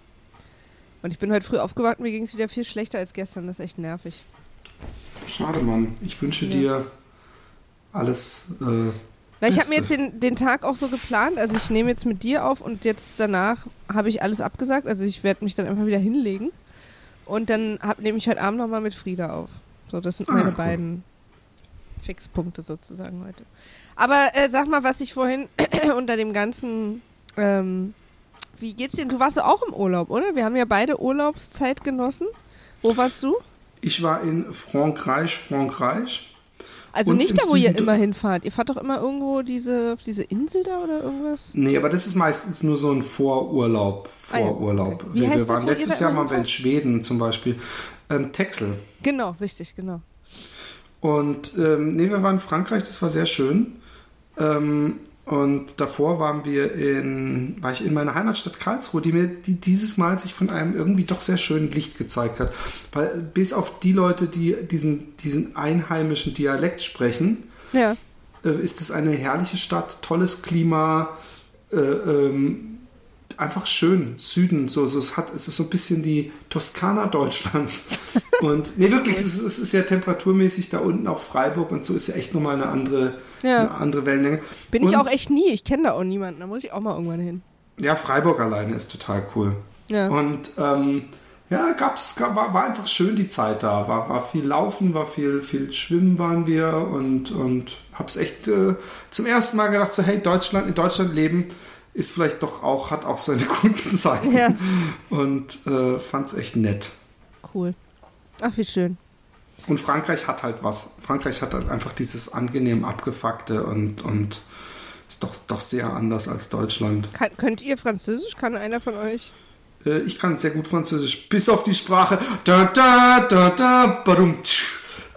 [1.03, 3.47] Und ich bin heute früh aufgewacht und mir ging es wieder viel schlechter als gestern.
[3.47, 4.21] Das ist echt nervig.
[5.29, 5.95] Schade, Mann.
[6.01, 6.51] Ich wünsche Ja.
[6.53, 6.91] dir
[7.93, 8.47] alles.
[8.61, 8.93] Äh,
[9.41, 11.39] Na, ich habe mir jetzt den, den Tag auch so geplant.
[11.39, 14.87] Also ich nehme jetzt mit dir auf und jetzt danach habe ich alles abgesagt.
[14.87, 16.51] Also ich werde mich dann einfach wieder hinlegen.
[17.27, 19.49] Und dann hab, nehme ich heute Abend nochmal mit Frieda auf.
[19.91, 20.55] So, das sind Ah, meine cool.
[20.55, 21.05] beiden
[22.03, 23.45] Fixpunkte sozusagen heute.
[23.95, 25.49] Aber äh, sag mal, was ich vorhin
[25.97, 27.03] unter dem ganzen...
[27.37, 27.95] Ähm,
[28.59, 29.07] wie geht's dir?
[29.07, 30.35] Du warst ja auch im Urlaub, oder?
[30.37, 32.27] Wir haben ja beide Urlaubszeit genossen.
[32.81, 33.37] Wo warst du?
[33.81, 36.32] Ich war in Frankreich, Frankreich.
[36.93, 38.45] Also Und nicht da, wo ihr Süden- immer hinfahrt.
[38.45, 41.51] Ihr fahrt doch immer irgendwo diese, auf diese Insel da oder irgendwas?
[41.55, 44.11] Nee, aber das ist meistens nur so ein Vorurlaub.
[44.31, 44.95] Ah Vorurlaub.
[45.05, 45.05] okay.
[45.15, 46.45] Wie Wir, wir waren ihr letztes Jahr mal in?
[46.45, 47.59] Schweden zum Beispiel.
[48.11, 48.75] Ähm, Texel.
[49.03, 50.01] Genau, richtig, genau.
[51.01, 53.77] Und ähm, nee, wir waren in Frankreich, das war sehr schön.
[54.39, 59.55] Ähm, und davor waren wir in, war ich in meiner Heimatstadt Karlsruhe, die mir die
[59.55, 62.53] dieses Mal sich von einem irgendwie doch sehr schönen Licht gezeigt hat.
[62.93, 67.97] Weil bis auf die Leute, die diesen, diesen einheimischen Dialekt sprechen, Ja.
[68.45, 71.11] äh, ist es eine herrliche Stadt, tolles Klima,
[71.71, 72.79] äh, ähm,
[73.43, 77.87] einfach schön, Süden, so, so es hat, es ist so ein bisschen die Toskana Deutschlands.
[78.41, 81.95] und nee, wirklich, es, ist- es ist ja temperaturmäßig da unten auch Freiburg und so
[81.95, 83.59] ist ja echt nochmal eine andere, Ja.
[83.61, 84.41] eine andere Wellenlänge.
[84.71, 85.49] Bin ich und, auch echt nie.
[85.51, 86.41] Ich kenne da auch niemanden.
[86.41, 87.43] Da muss ich auch mal irgendwann hin.
[87.81, 89.57] Ja, Freiburg alleine ist total cool.
[89.89, 90.09] Ja.
[90.09, 91.05] Und ähm,
[91.51, 93.87] ja, gab's, gab, war, war einfach schön die Zeit da.
[93.89, 98.75] War, war viel Laufen, war viel, viel Schwimmen waren wir und, und hab's echt äh,
[99.11, 101.47] zum ersten Mal gedacht, so hey, Deutschland, in Deutschland leben
[101.95, 104.33] ist vielleicht doch auch, hat auch seine guten Seiten.
[104.37, 104.55] Ja.
[105.11, 106.91] Und äh, fand's echt nett.
[107.55, 107.75] Cool.
[108.41, 108.97] Ach, wie schön.
[109.69, 110.91] Und Frankreich hat halt was.
[111.01, 114.41] Frankreich hat halt einfach dieses angenehm abgefuckte und, und
[115.09, 117.13] ist doch, doch sehr anders als Deutschland.
[117.13, 118.35] Kann, könnt ihr Französisch?
[118.37, 119.31] Kann einer von euch?
[119.85, 122.19] Äh, Ich kann sehr gut Französisch, bis auf die Sprache.
[122.45, 124.65] Da, da, da, da, badum, tsch.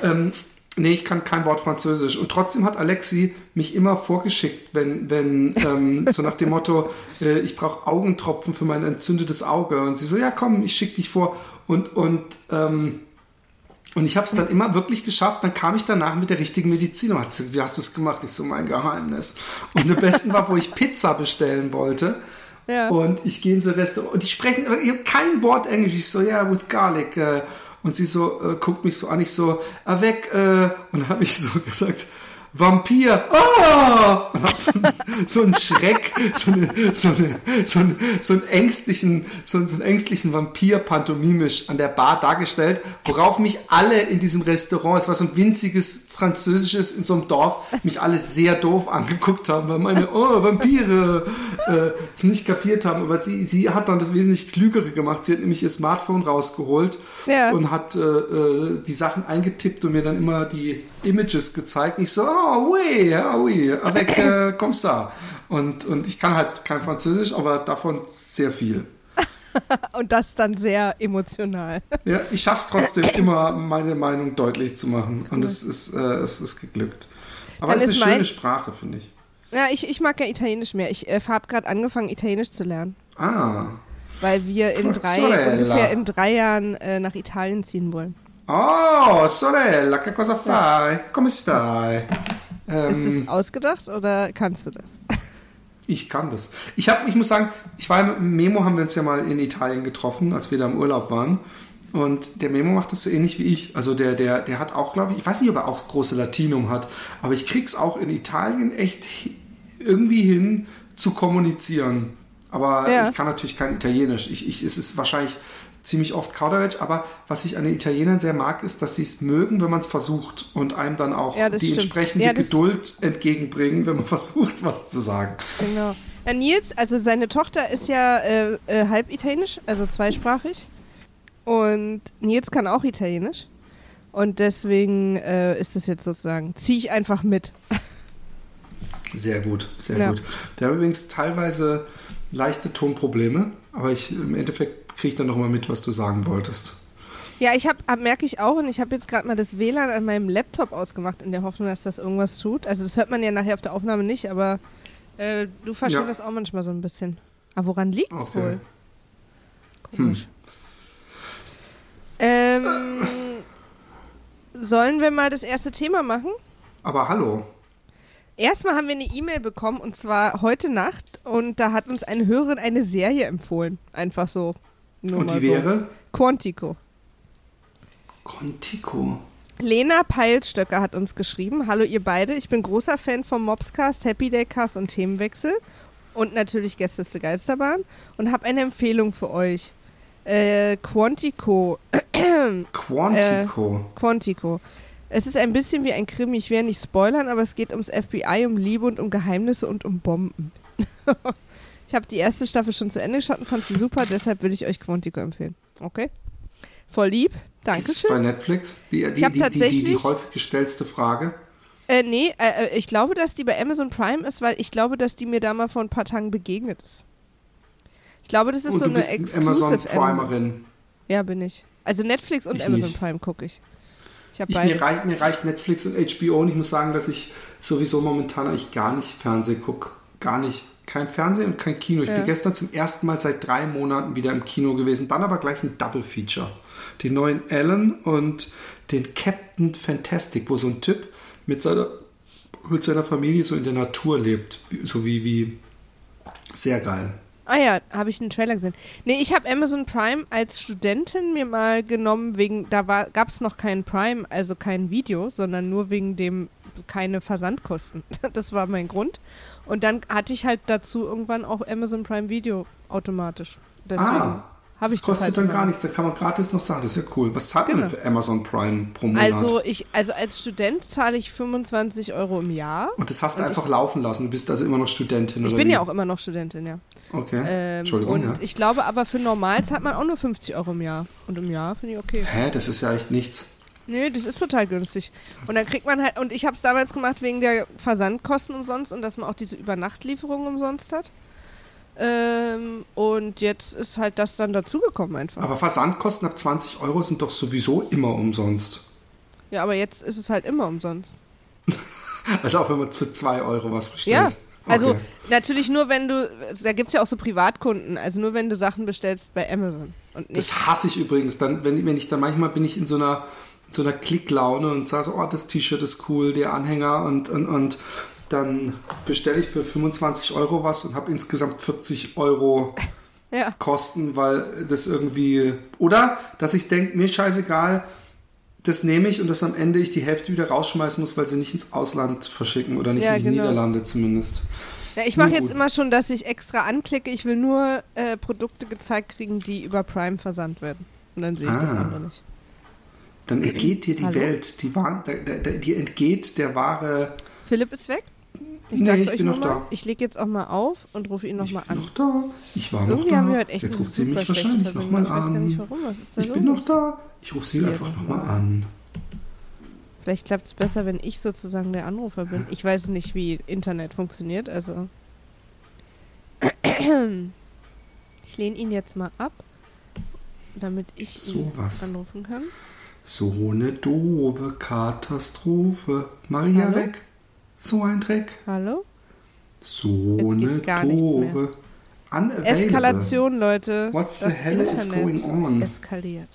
[0.03, 0.31] ähm,
[0.77, 2.17] nee, ich kann kein Wort Französisch.
[2.17, 6.89] Und trotzdem hat Alexi mich immer vorgeschickt, wenn, wenn ähm, so nach dem Motto,
[7.21, 9.81] äh, ich brauche Augentropfen für mein entzündetes Auge.
[9.81, 11.35] Und sie so, ja komm, ich schicke dich vor.
[11.67, 12.99] Und, und, ähm,
[13.95, 15.43] und ich habe es dann immer wirklich geschafft.
[15.43, 17.11] Dann kam ich danach mit der richtigen Medizin.
[17.11, 18.21] Und hat sie, wie hast du es gemacht?
[18.23, 19.35] Ich so, mein Geheimnis.
[19.73, 22.17] Und am besten war, wo ich Pizza bestellen wollte.
[22.67, 22.89] Ja.
[22.89, 25.93] Und ich gehe ins Restaurant und die sprechen aber ich hab kein Wort Englisch.
[25.93, 27.15] Ich so, ja, with garlic.
[27.15, 27.43] Äh,
[27.85, 31.37] und sie so äh, guckt mich so an, ich so, avec, äh, und habe ich
[31.37, 32.07] so gesagt,
[32.57, 34.29] Vampir, ah!
[34.33, 37.35] Und hab so, einen- so einen Schreck, so, eine, so, eine,
[37.65, 42.19] so, einen, so einen ängstlichen, so, einen- so einen ängstlichen Vampir pantomimisch an der Bar
[42.21, 47.15] dargestellt, worauf mich alle in diesem Restaurant, es war so ein winziges französisches in so
[47.15, 51.25] einem Dorf, mich alle sehr doof angeguckt haben, weil meine, oh, Vampire,
[51.67, 53.01] äh, es nicht kapiert haben.
[53.03, 55.25] Aber sie, sie hat dann das wesentlich Klügere gemacht.
[55.25, 57.51] Sie hat nämlich ihr Smartphone rausgeholt Ja.
[57.51, 61.99] und hat äh, äh, die Sachen eingetippt und mir dann immer die Images gezeigt.
[61.99, 65.11] Ich so, oh, oui, ah, oui, avec äh, comme ça.
[65.47, 68.85] Und, und ich kann halt kein Französisch, aber davon sehr viel.
[69.93, 71.81] Und das dann sehr emotional.
[72.05, 75.27] Ja, ich schaff's trotzdem immer, meine Meinung deutlich zu machen.
[75.29, 77.07] Und es ist, äh, es ist geglückt.
[77.59, 79.11] Aber Dann es ist eine schöne Sprache, finde ich.
[79.51, 80.91] Ja, ich, ich mag ja Italienisch mehr.
[80.91, 82.95] Ich äh, habe gerade angefangen, Italienisch zu lernen.
[83.17, 83.67] Ah.
[84.21, 85.51] Weil wir in drei, Sorella.
[85.53, 88.15] ungefähr in drei Jahren äh, nach Italien ziehen wollen.
[88.47, 90.99] Oh, sorella, che cosa fai?
[91.11, 91.97] Come stai?
[91.97, 92.05] Ist
[92.67, 94.99] Ähm, es ausgedacht oder kannst du das?
[95.87, 96.49] ich kann das.
[96.75, 99.19] Ich, hab, ich muss sagen, ich war ja mit Memo, haben wir uns ja mal
[99.29, 101.39] in Italien getroffen, als wir da im Urlaub waren.
[101.91, 103.75] Und der Memo macht das so ähnlich wie ich.
[103.75, 105.87] Also der, der, der hat auch, glaube ich, ich weiß nicht, ob er auch das
[105.87, 106.87] große Latinum hat,
[107.21, 109.05] aber ich krieg's auch in Italien echt
[109.79, 112.13] irgendwie hin zu kommunizieren.
[112.51, 113.09] Aber Ja.
[113.09, 114.29] ich kann natürlich kein Italienisch.
[114.29, 115.37] Ich, ich, es ist wahrscheinlich
[115.85, 119.21] ziemlich oft Kauderwelsch, aber was ich an den Italienern sehr mag, ist, dass sie es
[119.21, 121.73] mögen, wenn man es versucht und einem dann auch Ja, die stimmt.
[121.83, 125.35] entsprechende Ja, Geduld entgegenbringen, wenn man versucht, was zu sagen.
[125.59, 125.95] Genau.
[126.25, 130.67] Ja, Nils, also seine Tochter ist ja äh, äh, halb italienisch, also zweisprachig.
[131.43, 133.45] Und Nils kann auch italienisch.
[134.11, 137.51] Und deswegen äh, ist das jetzt sozusagen, ziehe ich einfach mit.
[139.13, 140.09] Sehr gut, sehr Ja.
[140.09, 140.21] gut.
[140.59, 141.85] Der hat übrigens teilweise
[142.31, 146.25] leichte Tonprobleme, aber ich im Endeffekt kriege ich dann noch mal mit, was du sagen
[146.27, 146.75] wolltest.
[147.39, 149.89] Ja, ich habe, hab, merke ich auch, und ich habe jetzt gerade mal das WLAN
[149.89, 152.65] an meinem Laptop ausgemacht, in der Hoffnung, dass das irgendwas tut.
[152.65, 154.59] Also das hört man ja nachher auf der Aufnahme nicht, aber
[155.17, 156.07] äh, du verstehst Ja.
[156.07, 157.17] das auch manchmal so ein bisschen.
[157.55, 158.39] Aber woran liegt's Okay.
[158.41, 158.59] wohl?
[159.95, 160.27] Komisch.
[162.19, 162.65] Ähm,
[164.53, 166.31] sollen wir mal das erste Thema machen?
[166.83, 167.45] Aber hallo.
[168.37, 172.25] Erstmal haben wir eine E-Mail bekommen und zwar heute Nacht und da hat uns eine
[172.27, 173.77] Hörerin eine Serie empfohlen.
[173.93, 174.55] Einfach so.
[175.05, 175.53] Nur Und die so.
[175.53, 175.87] wäre?
[176.11, 176.75] Quantico.
[178.23, 179.19] Contico.
[179.59, 181.67] Lena Peilstöcker hat uns geschrieben.
[181.67, 185.53] Hallo ihr beide, ich bin großer Fan vom Mobscast, Happy Day Cast und Themenwechsel
[186.15, 187.85] und natürlich Gästeste Geisterbahn
[188.17, 189.73] und habe eine Empfehlung für euch.
[190.23, 191.77] Äh, Quantico.
[192.73, 193.85] Quantico.
[193.95, 194.59] Quantico.
[195.09, 197.89] Es ist ein bisschen wie ein Krimi, ich werde nicht spoilern, aber es geht ums
[197.89, 200.51] FBI, um Liebe und um Geheimnisse und um Bomben.
[201.95, 204.53] ich habe die erste Staffel schon zu Ende geschaut und fand sie super, deshalb würde
[204.53, 205.55] ich euch Quantico empfehlen.
[205.79, 206.11] Okay?
[206.89, 207.31] Voll lieb.
[207.63, 208.89] Danke Ist es bei Netflix?
[208.91, 211.33] Die, die, die, die, die, die häufig gestellte Frage.
[211.87, 214.97] Äh, nee, äh, äh, ich glaube, dass die bei Amazon Prime ist, weil ich glaube,
[214.97, 217.05] dass die mir da mal vor ein paar Tagen begegnet ist.
[218.23, 219.79] Ich glaube, das ist Und so eine bist Exclusive Amazon.
[219.79, 220.65] Primerin.
[221.07, 221.63] Ja, bin ich.
[221.85, 222.99] Also Netflix und Ich Amazon nicht.
[222.99, 223.61] Prime gucke ich.
[224.33, 227.31] Ich Ich, mir, reicht, mir reicht Netflix und HBO und ich muss sagen, dass ich
[227.61, 229.91] sowieso momentan eigentlich gar nicht Fernsehen gucke.
[230.19, 230.65] Gar nicht.
[230.85, 232.03] Kein Fernsehen und kein Kino.
[232.03, 232.15] Ich Ja.
[232.15, 235.07] bin gestern zum ersten Mal seit drei Monaten wieder im Kino gewesen.
[235.07, 236.51] Dann aber gleich ein Double Feature.
[237.03, 238.51] Den neuen Alan und
[238.91, 241.07] den Captain Fantastic, wo so ein Typ
[241.47, 241.87] mit seiner,
[242.69, 244.59] mit seiner Familie so in der Natur lebt.
[244.83, 245.57] So wie, wie
[246.53, 247.13] sehr geil.
[247.45, 248.73] Ah ja, habe ich einen Trailer gesehen.
[249.05, 253.57] Nee, ich habe Amazon Prime als Studentin mir mal genommen, wegen, da gab es noch
[253.57, 256.49] kein Prime, also kein Video, sondern nur wegen dem
[256.87, 258.03] keine Versandkosten.
[258.33, 259.19] Das war mein Grund.
[259.65, 263.57] Und dann hatte ich halt dazu irgendwann auch Amazon Prime Video automatisch.
[263.85, 265.81] Deswegen ah, habe ich das kostet halt dann gar nichts.
[265.81, 266.81] Da kann man gratis noch sagen.
[266.81, 267.33] Das ist ja cool.
[267.33, 267.89] Was zahlt man Genau.
[267.89, 269.23] für Amazon Prime pro Monat?
[269.33, 272.89] Also ich, also als Student zahle ich 25 Euro im Jahr.
[272.97, 274.23] und das hast du einfach ich- laufen lassen.
[274.25, 275.71] Du bist also immer noch Studentin, Ich bin wie?
[275.71, 276.79] ja auch immer noch Studentin, ja.
[277.13, 277.43] Okay.
[277.47, 278.33] Ähm, Entschuldigung, und ja.
[278.41, 281.05] ich glaube aber für normal zahlt man auch nur 50 Euro im Jahr.
[281.27, 282.25] Und im Jahr finde ich okay.
[282.29, 283.51] Hä, das ist ja echt nichts.
[283.87, 285.11] Nee, das ist total günstig.
[285.47, 288.91] Und dann kriegt man halt, und ich habe es damals gemacht wegen der Versandkosten umsonst
[288.91, 291.11] und dass man auch diese Übernachtlieferung umsonst hat.
[291.97, 295.41] Ähm, und jetzt ist halt das dann dazugekommen einfach.
[295.41, 298.81] Aber Versandkosten ab 20 Euro sind doch sowieso immer umsonst.
[299.51, 301.09] ja, aber jetzt ist es halt immer umsonst.
[302.41, 304.15] Also auch wenn man für 2 Euro was bestellt.
[304.15, 304.31] Ja.
[304.67, 304.99] Also Okay.
[305.29, 306.27] natürlich nur, wenn du,
[306.63, 309.93] da gibt es ja auch so Privatkunden, also nur wenn du Sachen bestellst bei Amazon.
[310.15, 311.37] Und nicht, Das hasse ich übrigens.
[311.37, 313.25] Dann, wenn, wenn ich dann manchmal bin ich in so einer,
[313.67, 317.29] in so einer Klicklaune und sage so, oh, das T-Shirt ist cool, der Anhänger und,
[317.29, 317.77] und, und
[318.29, 318.73] dann
[319.05, 322.75] bestelle ich für 25 Euro was und habe insgesamt 40 Euro
[323.31, 323.51] ja.
[323.59, 325.53] Kosten, weil das irgendwie.
[325.77, 327.83] Oder dass ich denke, mir scheißegal,
[328.63, 331.35] das nehme ich und dass am Ende ich die Hälfte wieder rausschmeißen muss, weil sie
[331.37, 333.41] nicht ins Ausland verschicken oder nicht Ja, in die genau.
[333.43, 334.41] Niederlande zumindest.
[334.95, 338.65] Ja, ich mache jetzt immer schon, dass ich extra anklicke, ich will nur äh, Produkte
[338.65, 340.85] gezeigt kriegen, die über Prime versandt werden.
[341.15, 341.81] Und dann sehe ich das Ah.
[341.81, 342.21] andere nicht.
[343.27, 344.19] Dann entgeht dir die Hallo?
[344.19, 347.13] Welt, die, der, die entgeht der wahre.
[347.47, 348.03] Philipp ist weg.
[348.71, 349.41] Ich Nee, ich bin noch mal.
[349.47, 349.67] da.
[349.69, 351.83] Ich lege jetzt auch mal auf und rufe ihn nochmal ich bin an.
[351.83, 352.23] noch da.
[352.55, 353.15] Ich war noch Irgendwie da.
[353.17, 355.69] haben wir heute echt Jetzt ruft sie mich wahrscheinlich nochmal Ich weiß gar nicht an.
[355.69, 355.83] warum.
[355.85, 356.33] Was ist da Ich los?
[356.37, 356.99] bin noch da.
[357.21, 358.29] Ich rufe sie Ja, einfach nochmal mal.
[358.35, 358.65] an.
[360.03, 362.45] Vielleicht klappt es besser, wenn ich sozusagen der Anrufer bin.
[362.51, 364.87] Ich weiß nicht, wie Internet funktioniert, also.
[368.27, 369.31] Ich lehne ihn jetzt mal ab,
[370.55, 371.83] damit ich ihn Sowas.
[371.83, 372.43] anrufen kann.
[373.03, 376.09] So eine doofe Katastrophe.
[376.27, 376.75] Maria Hallo?
[376.75, 377.01] weg.
[377.57, 378.37] So ein Dreck.
[378.45, 378.83] Hallo?
[379.61, 380.93] So Jetzt eine.
[380.93, 381.53] Unavailable.
[382.43, 383.89] Eskalation, Leute.
[383.91, 385.61] What's the hell is Internet going on?
[385.61, 386.29] Eskaliert.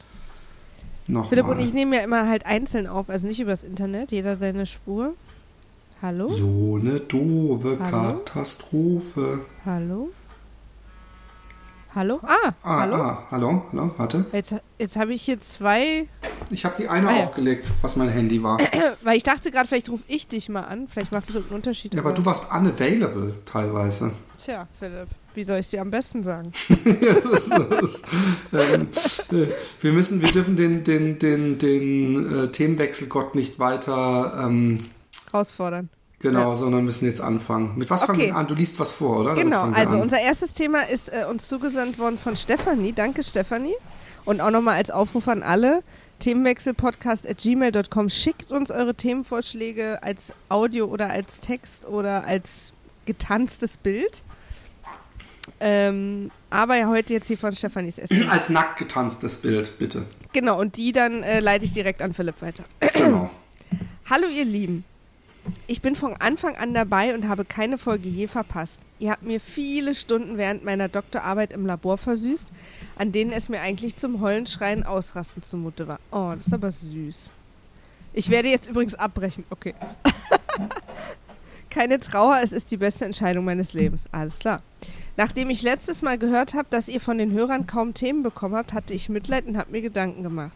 [1.09, 1.29] Nochmal.
[1.29, 4.67] Philipp und ich nehmen ja immer halt einzeln auf, also nicht übers Internet, jeder seine
[4.67, 5.15] Spur.
[6.03, 6.29] Hallo?
[6.29, 8.15] So eine doofe Hallo?
[8.19, 9.41] Katastrophe.
[9.65, 10.11] Hallo?
[11.93, 12.21] Hallo?
[12.23, 12.95] Ah, Ah, hallo?
[12.97, 14.25] ah, hallo, hallo, warte.
[14.33, 16.07] Jetzt, jetzt habe ich hier zwei,
[16.53, 17.23] Ich habe die eine Ah, ja.
[17.25, 18.59] aufgelegt, was mein Handy war.
[19.03, 20.87] weil ich dachte gerade, vielleicht rufe ich dich mal an.
[20.89, 21.93] Vielleicht macht das irgendeinen Unterschied.
[21.95, 24.13] Ja, aber du warst unavailable teilweise.
[24.43, 26.53] Tja, Philipp, wie soll ich es dir am besten sagen?
[27.33, 28.03] das das,
[28.53, 28.87] ähm,
[29.33, 29.47] äh,
[29.81, 34.79] wir müssen, wir dürfen den, den, den, den äh, Themenwechselgott nicht weiter, ähm,
[35.33, 35.89] Herausfordern.
[36.21, 36.55] Genau, Ja.
[36.55, 37.73] sondern müssen jetzt anfangen.
[37.77, 38.29] Mit was fangen Okay.
[38.29, 38.47] wir an?
[38.47, 39.35] Du liest was vor, oder?
[39.35, 40.03] Genau, fangen also an.
[40.03, 42.93] unser erstes Thema ist äh, uns zugesandt worden von Stefanie.
[42.93, 43.75] Danke, Stefanie.
[44.25, 45.83] Und auch nochmal als Aufruf an alle,
[46.21, 48.09] themenwechselpodcast.gmail.com.
[48.11, 52.73] Schickt uns eure Themenvorschläge als Audio oder als Text oder als
[53.07, 54.23] getanztes Bild.
[55.59, 58.29] Ähm, aber ja, heute jetzt hier von Stefanis Essen.
[58.31, 60.05] Als nackt getanztes Bild, bitte.
[60.33, 62.65] Genau, und die dann äh, leite ich direkt an Philipp weiter.
[62.95, 63.31] Genau.
[64.11, 64.85] Hallo ihr Lieben.
[65.67, 68.81] Ich bin von Anfang an dabei und habe keine Folge je verpasst.
[68.99, 72.49] Ihr habt mir viele Stunden während meiner Doktorarbeit im Labor versüßt,
[72.97, 76.01] an denen es mir eigentlich zum Heulenschreien ausrasten zumute war.
[76.11, 77.31] Oh, das ist aber süß.
[78.13, 79.45] Ich werde jetzt übrigens abbrechen.
[79.51, 79.75] Okay.
[81.71, 84.05] Keine Trauer, es ist die beste Entscheidung meines Lebens.
[84.11, 84.61] Alles klar.
[85.17, 88.73] Nachdem ich letztes Mal gehört habe, dass ihr von den Hörern kaum Themen bekommen habt,
[88.73, 90.53] hatte ich Mitleid und habe mir Gedanken gemacht.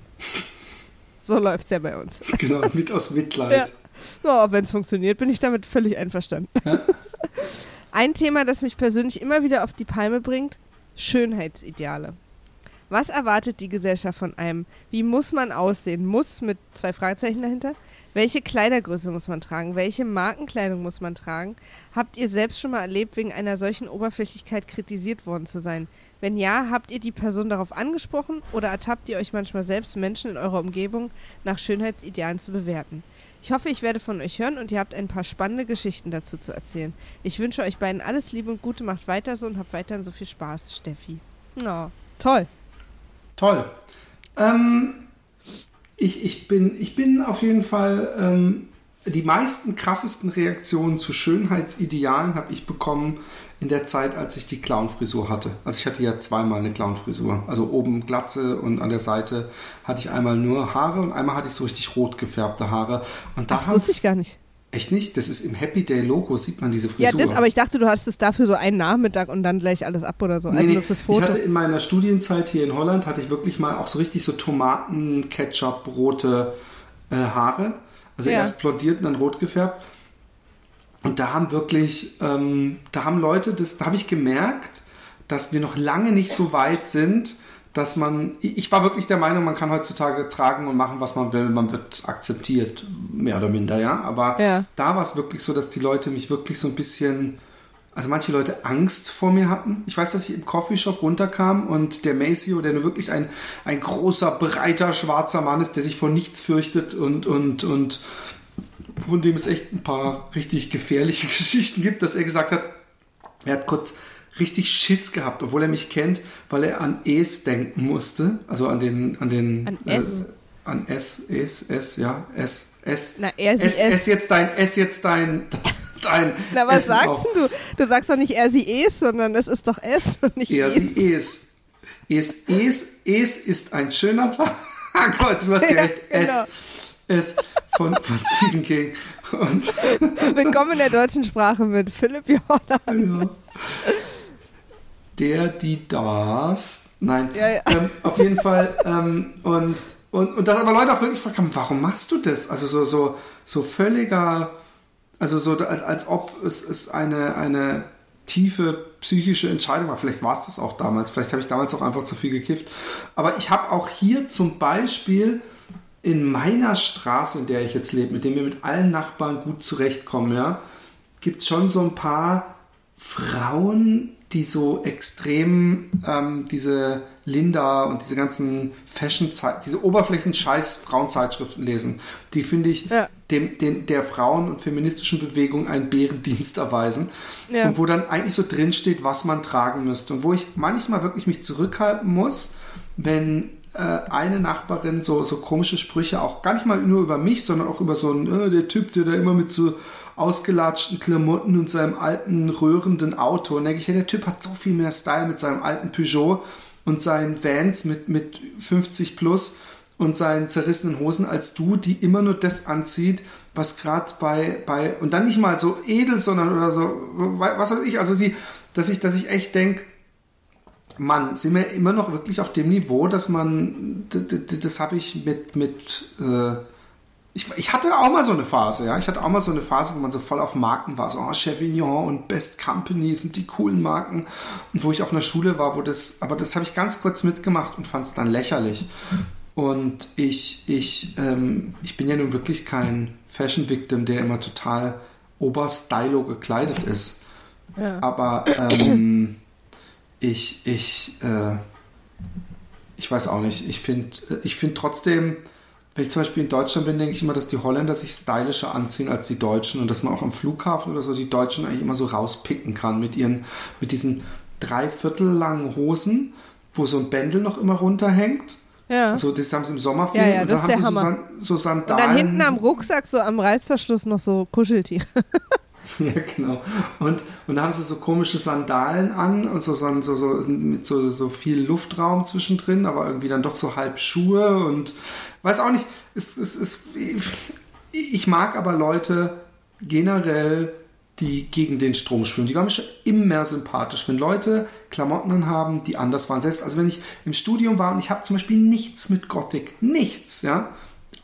[1.23, 2.21] So läuft's ja bei uns.
[2.39, 3.69] genau, mit aus Mitleid.
[3.69, 3.75] Ja,
[4.23, 6.49] wenn es funktioniert, bin ich damit völlig einverstanden.
[7.93, 10.59] Ein Thema, das mich persönlich immer wieder auf die Palme bringt,
[10.97, 12.15] Schönheitsideale.
[12.91, 14.67] Was erwartet die Gesellschaft von einem?
[14.91, 16.07] Wie muss man aussehen?
[16.07, 17.75] Muss mit zwei Fragezeichen dahinter?
[18.13, 19.75] Welche Kleidergröße muss man tragen?
[19.75, 21.57] Welche Markenkleidung muss man tragen?
[21.95, 25.89] Habt ihr selbst schon mal erlebt, wegen einer solchen Oberflächlichkeit kritisiert worden zu sein?
[26.21, 30.31] Wenn ja, habt ihr die Person darauf angesprochen oder ertappt ihr euch manchmal selbst Menschen
[30.31, 31.11] in eurer Umgebung
[31.43, 33.03] nach Schönheitsidealen zu bewerten?
[33.45, 36.39] Ich hoffe, ich werde von euch hören und ihr habt ein paar spannende Geschichten dazu
[36.39, 36.95] zu erzählen.
[37.23, 40.13] Ich wünsche euch beiden alles Liebe und Gute, macht weiter so und habt weiterhin so
[40.13, 41.19] viel Spaß, Steffi.
[41.63, 42.47] Ja, toll.
[43.37, 43.67] Toll.
[44.39, 44.95] Ähm,
[45.99, 48.69] ich, ich, bin, ich bin auf jeden Fall ähm,
[49.07, 53.21] die meisten krassesten Reaktionen zu Schönheitsidealen habe ich bekommen
[53.61, 55.51] in der Zeit, als ich die Clownfrisur hatte.
[55.65, 57.45] Also ich hatte ja zweimal eine Clownfrisur.
[57.47, 59.51] Also oben Glatze und an der Seite
[59.85, 63.05] hatte ich einmal nur Haare und einmal hatte ich so richtig rot gefärbte Haare.
[63.37, 64.39] Und da Ach, wusste ich gar nicht.
[64.71, 65.17] Echt nicht?
[65.17, 67.21] Das ist im Happy Day Logo, sieht man diese Frisur.
[67.21, 69.87] Ja, das, aber ich dachte, du hast es dafür so einen Nachmittag und dann gleich
[69.87, 70.51] alles ab oder so.
[70.51, 70.75] Nee, also nee.
[70.75, 71.21] nur fürs Foto.
[71.21, 74.25] Ich hatte in meiner Studienzeit hier in Holland, hatte ich wirklich mal auch so richtig
[74.25, 76.55] so Tomaten, Ketchup, rote
[77.11, 77.75] äh, Haare.
[78.17, 78.39] Also Ja.
[78.39, 79.85] erst blondiert und dann rot gefärbt.
[81.03, 84.83] Und da haben wirklich, ähm, da haben Leute, das, da habe ich gemerkt,
[85.29, 87.35] dass wir noch lange nicht so weit sind,
[87.75, 91.17] dass man, ich ich war wirklich der Meinung, man kann heutzutage tragen und machen, was
[91.17, 94.01] man will, man wird akzeptiert, mehr oder minder, ja.
[94.03, 94.65] Aber Ja.
[94.77, 97.39] da war es wirklich so, dass die Leute mich wirklich so ein bisschen,
[97.95, 99.85] also manche Leute Angst vor mir hatten.
[99.87, 103.29] Ich weiß, dass ich im Coffeeshop runterkam und der Maceo, der nur wirklich ein,
[103.65, 108.01] ein großer, breiter, schwarzer Mann ist, der sich vor nichts fürchtet und, und, und
[109.07, 112.65] von dem es echt ein paar richtig gefährliche Geschichten gibt, dass er gesagt hat,
[113.45, 113.95] er hat kurz
[114.41, 118.81] richtig Schiss gehabt, obwohl er mich kennt, weil er an Es denken musste, also an
[118.81, 120.21] den, an den, An S?
[120.21, 120.25] Äh,
[120.65, 123.17] an S, Es, S, ja, S, S.
[123.19, 123.95] Na, er, sie, es, es.
[123.95, 125.47] es jetzt dein, es jetzt dein,
[126.05, 126.33] dein.
[126.53, 127.27] Na, was Essen sagst auf.
[127.35, 127.49] du?
[127.77, 130.69] Du sagst doch nicht er, sie, es, sondern es ist doch es und nicht Er,
[130.69, 130.75] es.
[130.75, 131.49] sie, es.
[132.09, 134.53] Es, es, es ist ein schöner Tag.
[135.19, 136.11] Gott, du hast ja recht.
[136.11, 136.43] genau.
[137.09, 137.37] Es, es
[137.77, 138.93] von, von Stephen King.
[139.33, 139.67] Und
[140.37, 143.21] Willkommen in der deutschen Sprache mit Philipp Jordan.
[143.21, 143.31] Ja.
[145.19, 146.87] Der, die, das.
[147.01, 147.31] Nein.
[147.35, 147.63] Ja, ja.
[147.67, 148.77] Ähm, auf jeden Fall.
[148.85, 149.77] Ähm, und,
[150.11, 152.51] und, und dass aber Leute auch wirklich gefragt haben, warum machst du das?
[152.51, 154.51] Also so, so, so völliger,
[155.19, 157.85] also so als, als ob es, es eine, eine
[158.27, 159.97] tiefe psychische Entscheidung war.
[159.97, 161.11] Vielleicht war es das auch damals.
[161.11, 162.69] Vielleicht habe ich damals auch einfach zu viel gekifft.
[163.15, 165.43] Aber ich habe auch hier zum Beispiel
[166.03, 169.63] in meiner Straße, in der ich jetzt lebe, mit dem wir mit allen Nachbarn gut
[169.63, 170.61] zurechtkommen, ja,
[171.21, 172.57] gibt es schon so ein paar
[172.97, 179.31] Frauen, die so extrem ähm, diese Linda und diese ganzen Fashion,
[179.65, 182.01] diese oberflächen-scheiß Frauenzeitschriften lesen.
[182.35, 183.09] Die finde ich Ja.
[183.31, 187.11] dem, den, der Frauen- und feministischen Bewegung einen Bärendienst erweisen.
[187.49, 187.69] Ja.
[187.69, 190.15] Und wo dann eigentlich so drin steht, was man tragen müsste.
[190.15, 192.55] Und wo ich manchmal wirklich mich zurückhalten muss,
[192.97, 193.79] wenn äh,
[194.11, 197.81] eine Nachbarin so, so komische Sprüche auch gar nicht mal nur über mich, sondern auch
[197.81, 199.75] über so einen, äh, der Typ, der da immer mit so
[200.17, 203.57] ausgelatschten Klamotten und seinem alten röhrenden Auto.
[203.57, 206.43] Und denke ich, ja, der Typ hat so viel mehr Style mit seinem alten Peugeot
[206.85, 209.57] und seinen Vans mit, mit 50 plus
[209.97, 213.23] und seinen zerrissenen Hosen als du, die immer nur das anzieht,
[213.55, 217.85] was gerade bei, bei, und dann nicht mal so edel, sondern oder so, was weiß
[217.87, 218.35] ich, also die,
[218.73, 219.83] dass ich, dass ich echt denke,
[220.97, 225.57] Mann, sind wir immer noch wirklich auf dem Niveau, dass man, das habe ich mit,
[225.57, 226.57] mit, äh,
[227.37, 228.97] ich, ich hatte auch mal so eine Phase, ja.
[228.97, 231.19] Ich hatte auch mal so eine Phase, wo man so voll auf Marken war, so
[231.19, 234.27] oh, Chevignon und Best Company sind die coolen Marken.
[234.73, 237.25] Und wo ich auf einer Schule war, wo das, aber das habe ich ganz kurz
[237.25, 238.87] mitgemacht und fand es dann lächerlich.
[239.57, 245.01] Und ich, ich, ähm, ich bin ja nun wirklich kein Fashion-Victim, der immer total
[245.41, 247.23] oberstylo gekleidet ist.
[247.77, 247.99] Ja.
[248.01, 249.37] Aber ähm,
[250.21, 251.57] ich, ich, äh,
[252.97, 253.69] ich weiß auch nicht.
[253.69, 255.37] Ich finde ich find trotzdem,
[255.95, 258.75] wenn ich zum Beispiel in Deutschland bin, denke ich immer, dass die Holländer sich stylischer
[258.75, 261.83] anziehen als die Deutschen und dass man auch am Flughafen oder so die Deutschen eigentlich
[261.83, 263.45] immer so rauspicken kann mit ihren,
[263.81, 264.23] mit diesen
[264.59, 266.33] dreiviertel langen Hosen,
[266.75, 268.57] wo so ein Bändel noch immer runterhängt.
[268.89, 269.13] Ja.
[269.13, 271.01] Also das haben sie im Sommer viel Ja, ja, und das da haben sie so.
[271.01, 272.07] San, so und Sandalen.
[272.07, 275.07] dann hinten am Rucksack, so am Reißverschluss, noch so Kuscheltiere.
[275.99, 276.63] Ja, genau.
[276.99, 280.85] Und, und da haben sie so komische Sandalen an und so, so, so, so mit
[280.85, 284.95] so, so viel Luftraum zwischendrin, aber irgendwie dann doch so halb Schuhe und
[285.43, 285.87] weiß auch nicht.
[286.15, 286.81] Es, es, es,
[287.93, 289.39] ich mag aber Leute
[289.81, 290.73] generell,
[291.21, 292.49] die gegen den Strom schwimmen.
[292.49, 294.09] Die waren mir schon immer sympathisch.
[294.09, 296.43] Wenn Leute Klamotten anhaben, die anders waren.
[296.43, 299.81] Selbst also wenn ich im Studium war und ich habe zum Beispiel nichts mit Gothic.
[299.81, 300.75] Nichts, ja.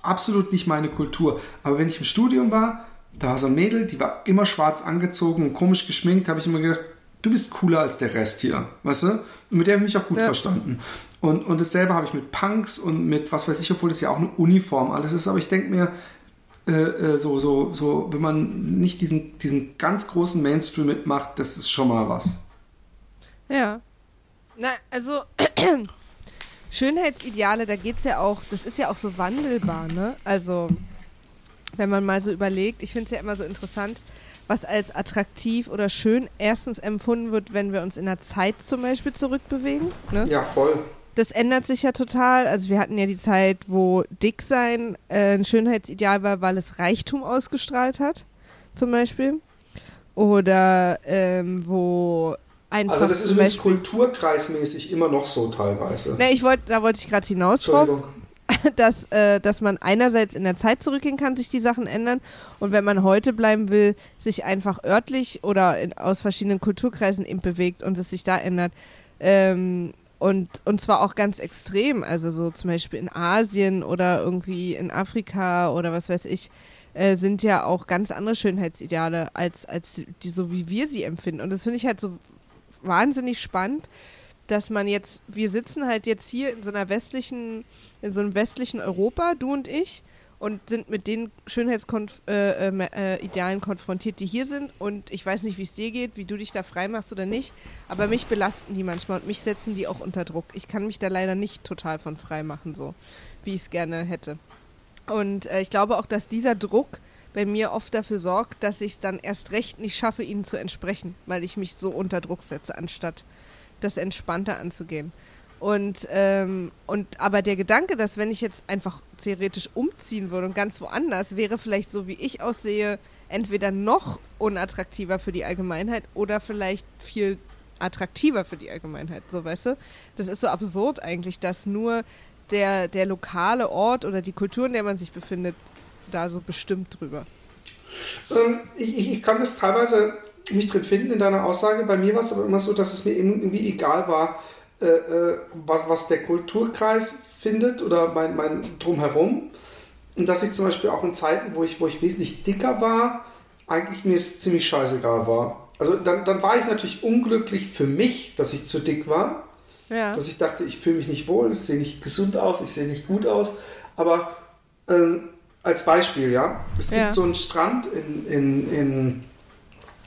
[0.02, 1.40] Absolut nicht meine Kultur.
[1.62, 2.86] Aber wenn ich im Studium war,
[3.20, 6.46] da war so ein Mädel, die war immer schwarz angezogen und komisch geschminkt, habe ich
[6.46, 6.80] immer gedacht,
[7.22, 9.08] du bist cooler als der Rest hier, weißt du?
[9.50, 10.24] Und mit der habe ich mich auch gut Ja.
[10.24, 10.80] verstanden.
[11.20, 14.08] Und, und dasselbe habe ich mit Punks und mit, was weiß ich, obwohl das ja
[14.10, 15.92] auch eine Uniform alles ist, aber ich denke mir,
[16.66, 21.56] äh, äh, so, so, so, wenn man nicht diesen, diesen ganz großen Mainstream mitmacht, das
[21.58, 22.38] ist schon mal was.
[23.48, 23.80] Ja.
[24.56, 25.22] Na, also
[26.70, 30.16] Schönheitsideale, da geht es ja auch, das ist ja auch so wandelbar, ne?
[30.24, 30.68] Also,
[31.76, 33.96] wenn man mal so überlegt, ich finde es ja immer so interessant,
[34.48, 38.82] was als attraktiv oder schön erstens empfunden wird, wenn wir uns in der Zeit zum
[38.82, 39.88] Beispiel zurückbewegen.
[40.10, 40.26] Ne?
[40.28, 40.78] Ja, voll.
[41.14, 42.46] Das ändert sich ja total.
[42.46, 46.78] Also wir hatten ja die Zeit, wo dick sein äh, ein Schönheitsideal war, weil es
[46.78, 48.24] Reichtum ausgestrahlt hat,
[48.74, 49.40] zum Beispiel.
[50.14, 52.34] Oder ähm, wo
[52.70, 52.94] einfach.
[52.94, 56.16] Also das ist übrigens kulturkreismäßig immer noch so teilweise.
[56.16, 58.02] Ne, ich wollte, da wollte ich gerade hinaus drauf,
[58.76, 62.20] dass, äh, dass man einerseits in der Zeit zurückgehen kann, sich die Sachen ändern
[62.58, 67.40] und wenn man heute bleiben will, sich einfach örtlich oder in, aus verschiedenen Kulturkreisen eben
[67.40, 68.72] bewegt und es sich da ändert.
[69.18, 74.74] Ähm, und, und zwar auch ganz extrem, also so zum Beispiel in Asien oder irgendwie
[74.74, 76.50] in Afrika oder was weiß ich,
[76.92, 81.40] äh, sind ja auch ganz andere Schönheitsideale als, als die, so wie wir sie empfinden.
[81.40, 82.18] Und das finde ich halt so
[82.82, 83.88] wahnsinnig spannend,
[84.50, 87.64] dass man jetzt, wir sitzen halt jetzt hier in so einer westlichen,
[88.02, 90.02] in so einem westlichen Europa, du und ich,
[90.40, 94.72] und sind mit den Schönheitsidealen äh, äh, äh konfrontiert, die hier sind.
[94.78, 97.26] Und ich weiß nicht, wie es dir geht, wie du dich da frei machst oder
[97.26, 97.52] nicht,
[97.88, 100.46] aber mich belasten die manchmal und mich setzen die auch unter Druck.
[100.54, 102.94] Ich kann mich da leider nicht total von frei machen, so
[103.44, 104.38] wie ich es gerne hätte.
[105.06, 107.00] Und äh, ich glaube auch, dass dieser Druck
[107.34, 110.56] bei mir oft dafür sorgt, dass ich es dann erst recht nicht schaffe, ihnen zu
[110.56, 113.24] entsprechen, weil ich mich so unter Druck setze, anstatt
[113.80, 115.12] das entspannter anzugehen.
[115.58, 120.54] Und, ähm, und aber der Gedanke, dass wenn ich jetzt einfach theoretisch umziehen würde und
[120.54, 126.40] ganz woanders, wäre vielleicht so, wie ich aussehe, entweder noch unattraktiver für die Allgemeinheit oder
[126.40, 127.36] vielleicht viel
[127.78, 129.76] attraktiver für die Allgemeinheit, so weißt du?
[130.16, 132.04] Das ist so absurd eigentlich, dass nur
[132.50, 135.54] der, der lokale Ort oder die Kultur, in der man sich befindet,
[136.10, 137.26] da so bestimmt drüber.
[138.30, 140.14] Ähm, ich, ich kann das teilweise
[140.54, 141.84] mich drin finden in deiner Aussage.
[141.84, 144.40] Bei mir war es aber immer so, dass es mir irgendwie egal war,
[144.80, 149.50] äh, äh, was, was der Kulturkreis findet oder mein, mein Drumherum.
[150.16, 153.24] Und dass ich zum Beispiel auch in Zeiten, wo ich, wo ich wesentlich dicker war,
[153.66, 155.68] eigentlich mir es ziemlich scheißegal war.
[155.78, 159.44] Also dann, dann war ich natürlich unglücklich für mich, dass ich zu dick war.
[159.88, 160.14] Ja.
[160.14, 162.86] Dass ich dachte, ich fühle mich nicht wohl, ich sehe nicht gesund aus, ich sehe
[162.86, 163.54] nicht gut aus.
[163.96, 164.36] Aber
[164.88, 165.18] äh,
[165.62, 167.12] als Beispiel, ja, es gibt ja.
[167.12, 169.24] so einen Strand in, in, in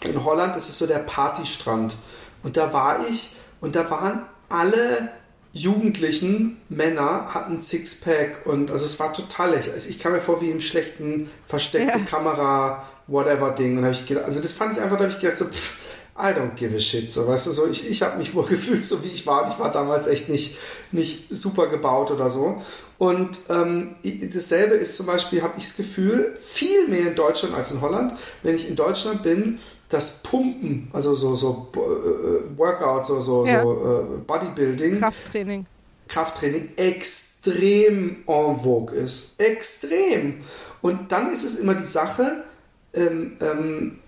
[0.05, 1.95] in Holland, das ist so der Partystrand.
[2.43, 5.09] Und da war ich und da waren alle
[5.53, 9.73] jugendlichen Männer hatten Sixpack und also es war total lächerlich.
[9.73, 12.05] Also ich kam mir vor wie im schlechten versteckte ja.
[12.05, 15.19] Kamera whatever Ding und habe ich gedacht, also das fand ich einfach, da habe ich
[15.19, 15.77] gedacht so pff,
[16.15, 17.11] I don't give a shit.
[17.11, 19.49] So, weißt du, so ich, ich habe mich wohl gefühlt, so wie ich war.
[19.49, 20.57] Ich war damals echt nicht,
[20.91, 22.61] nicht super gebaut oder so.
[22.99, 23.95] Und ähm,
[24.33, 28.13] dasselbe ist zum Beispiel, habe ich das Gefühl, viel mehr in Deutschland als in Holland.
[28.43, 33.61] Wenn ich in Deutschland bin, das Pumpen, also so, so äh, Workout, so, so, ja.
[33.61, 34.99] so äh, Bodybuilding.
[34.99, 35.65] Krafttraining.
[36.07, 39.39] Krafttraining extrem en vogue ist.
[39.39, 40.41] Extrem.
[40.81, 42.43] Und dann ist es immer die Sache,
[42.93, 43.99] ähm, ähm,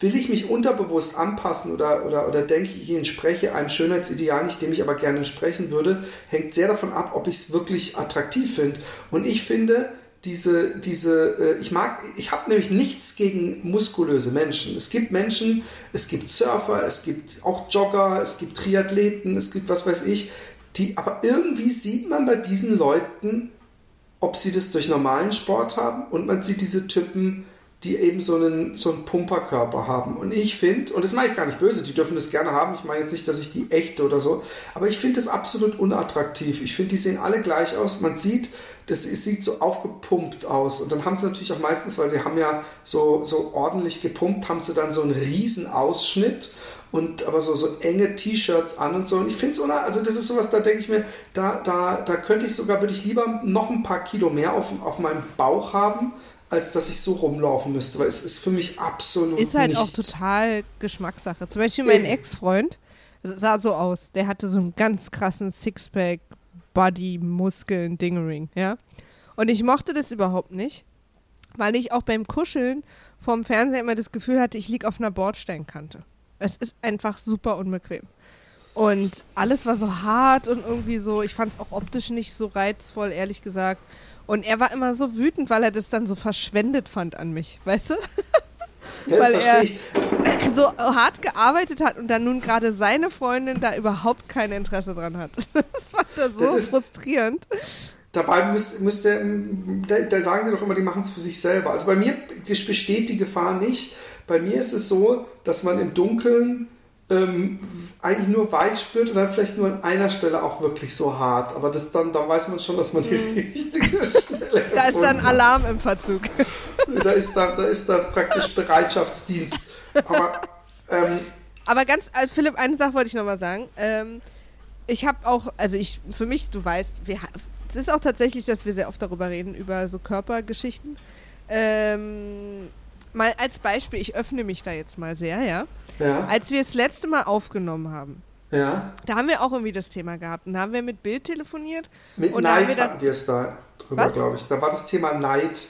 [0.00, 4.62] will ich mich unterbewusst anpassen oder, oder, oder denke ich, ich entspreche einem Schönheitsideal nicht,
[4.62, 8.54] dem ich aber gerne entsprechen würde, hängt sehr davon ab, ob ich es wirklich attraktiv
[8.54, 8.80] finde.
[9.10, 9.90] Und ich finde,
[10.24, 14.76] diese, diese, äh, ich mag, ich habe nämlich nichts gegen muskulöse Menschen.
[14.76, 19.68] Es gibt Menschen, es gibt Surfer, es gibt auch Jogger, es gibt Triathleten, es gibt
[19.68, 20.30] was weiß ich,
[20.76, 23.50] die, aber irgendwie sieht man bei diesen Leuten,
[24.20, 27.46] ob sie das durch normalen Sport haben und man sieht diese Typen,
[27.82, 30.16] die eben so einen, so einen Pumperkörper haben.
[30.16, 32.74] Und ich finde, und das mache ich gar nicht böse, die dürfen das gerne haben.
[32.74, 34.42] Ich meine jetzt nicht, dass ich die echte oder so,
[34.74, 36.62] aber ich finde das absolut unattraktiv.
[36.62, 38.02] Ich finde, die sehen alle gleich aus.
[38.02, 38.50] Man sieht,
[38.86, 40.82] das sieht so aufgepumpt aus.
[40.82, 44.50] Und dann haben sie natürlich auch meistens, weil sie haben ja so, so ordentlich gepumpt,
[44.50, 46.52] haben sie dann so einen riesen Ausschnitt
[46.92, 49.18] und aber so, so enge T-Shirts an und so.
[49.18, 52.16] Und ich finde es, also das ist sowas, da denke ich mir, da, da, da
[52.16, 55.72] könnte ich sogar, würde ich lieber noch ein paar Kilo mehr auf, auf meinem Bauch
[55.72, 56.12] haben,
[56.50, 59.90] als dass ich so rumlaufen müsste, weil es ist für mich absolut Ist halt auch
[59.90, 61.48] total Geschmackssache.
[61.48, 62.80] Zum Beispiel mein Ex-Freund
[63.22, 64.10] sah so aus.
[64.12, 66.20] Der hatte so einen ganz krassen Sixpack,
[66.74, 68.76] Body, Muskeln, Dingering, ja.
[69.36, 70.84] Und ich mochte das überhaupt nicht,
[71.56, 72.82] weil ich auch beim Kuscheln
[73.20, 76.02] vorm Fernseher immer das Gefühl hatte, ich liege auf einer Bordsteinkante.
[76.40, 78.02] Es ist einfach super unbequem.
[78.74, 82.46] Und alles war so hart und irgendwie so, ich fand es auch optisch nicht so
[82.46, 83.82] reizvoll, ehrlich gesagt.
[84.30, 87.58] Und er war immer so wütend, weil er das dann so verschwendet fand an mich,
[87.64, 87.94] weißt du?
[89.06, 89.64] Ja, weil er
[90.54, 95.16] so hart gearbeitet hat und dann nun gerade seine Freundin da überhaupt kein Interesse dran
[95.16, 95.32] hat.
[95.52, 97.44] Das war dann so frustrierend.
[98.12, 99.20] Dabei müsste, müsste
[99.88, 101.72] da, da, sagen sie doch immer, die machen es für sich selber.
[101.72, 102.14] Also bei mir
[102.46, 103.96] besteht die Gefahr nicht.
[104.28, 106.68] Bei mir ist es so, dass man im Dunkeln
[107.10, 107.58] ähm,
[108.02, 111.54] eigentlich nur weich spürt und dann vielleicht nur an einer Stelle auch wirklich so hart.
[111.54, 115.20] Aber das dann, da weiß man schon, dass man die richtige Stelle Da ist dann.
[115.20, 116.22] Alarm im Verzug.
[117.04, 119.70] Da ist dann, da ist dann praktisch Bereitschaftsdienst.
[120.06, 120.40] Aber
[120.90, 121.20] ähm,
[121.66, 123.68] Aber ganz, als Philipp, eine Sache wollte ich nochmal sagen.
[123.76, 124.20] Ähm,
[124.88, 127.20] ich habe auch, also ich, für mich, du weißt, wir,
[127.68, 130.96] es ist auch tatsächlich, dass wir sehr oft darüber reden, über so Körpergeschichten.
[131.48, 132.70] Ähm,
[133.12, 135.66] mal als Beispiel, ich öffne mich da jetzt mal sehr, ja.
[135.98, 138.92] ja, Als wir das letzte Mal aufgenommen haben, ja.
[139.06, 140.46] da haben wir auch irgendwie das Thema gehabt.
[140.46, 141.88] Und da haben wir mit Bild telefoniert.
[142.16, 144.46] Mit Und da haben Neid wir dann- hatten wir es da drüber, glaube ich.
[144.46, 145.66] Da war das Thema Neid.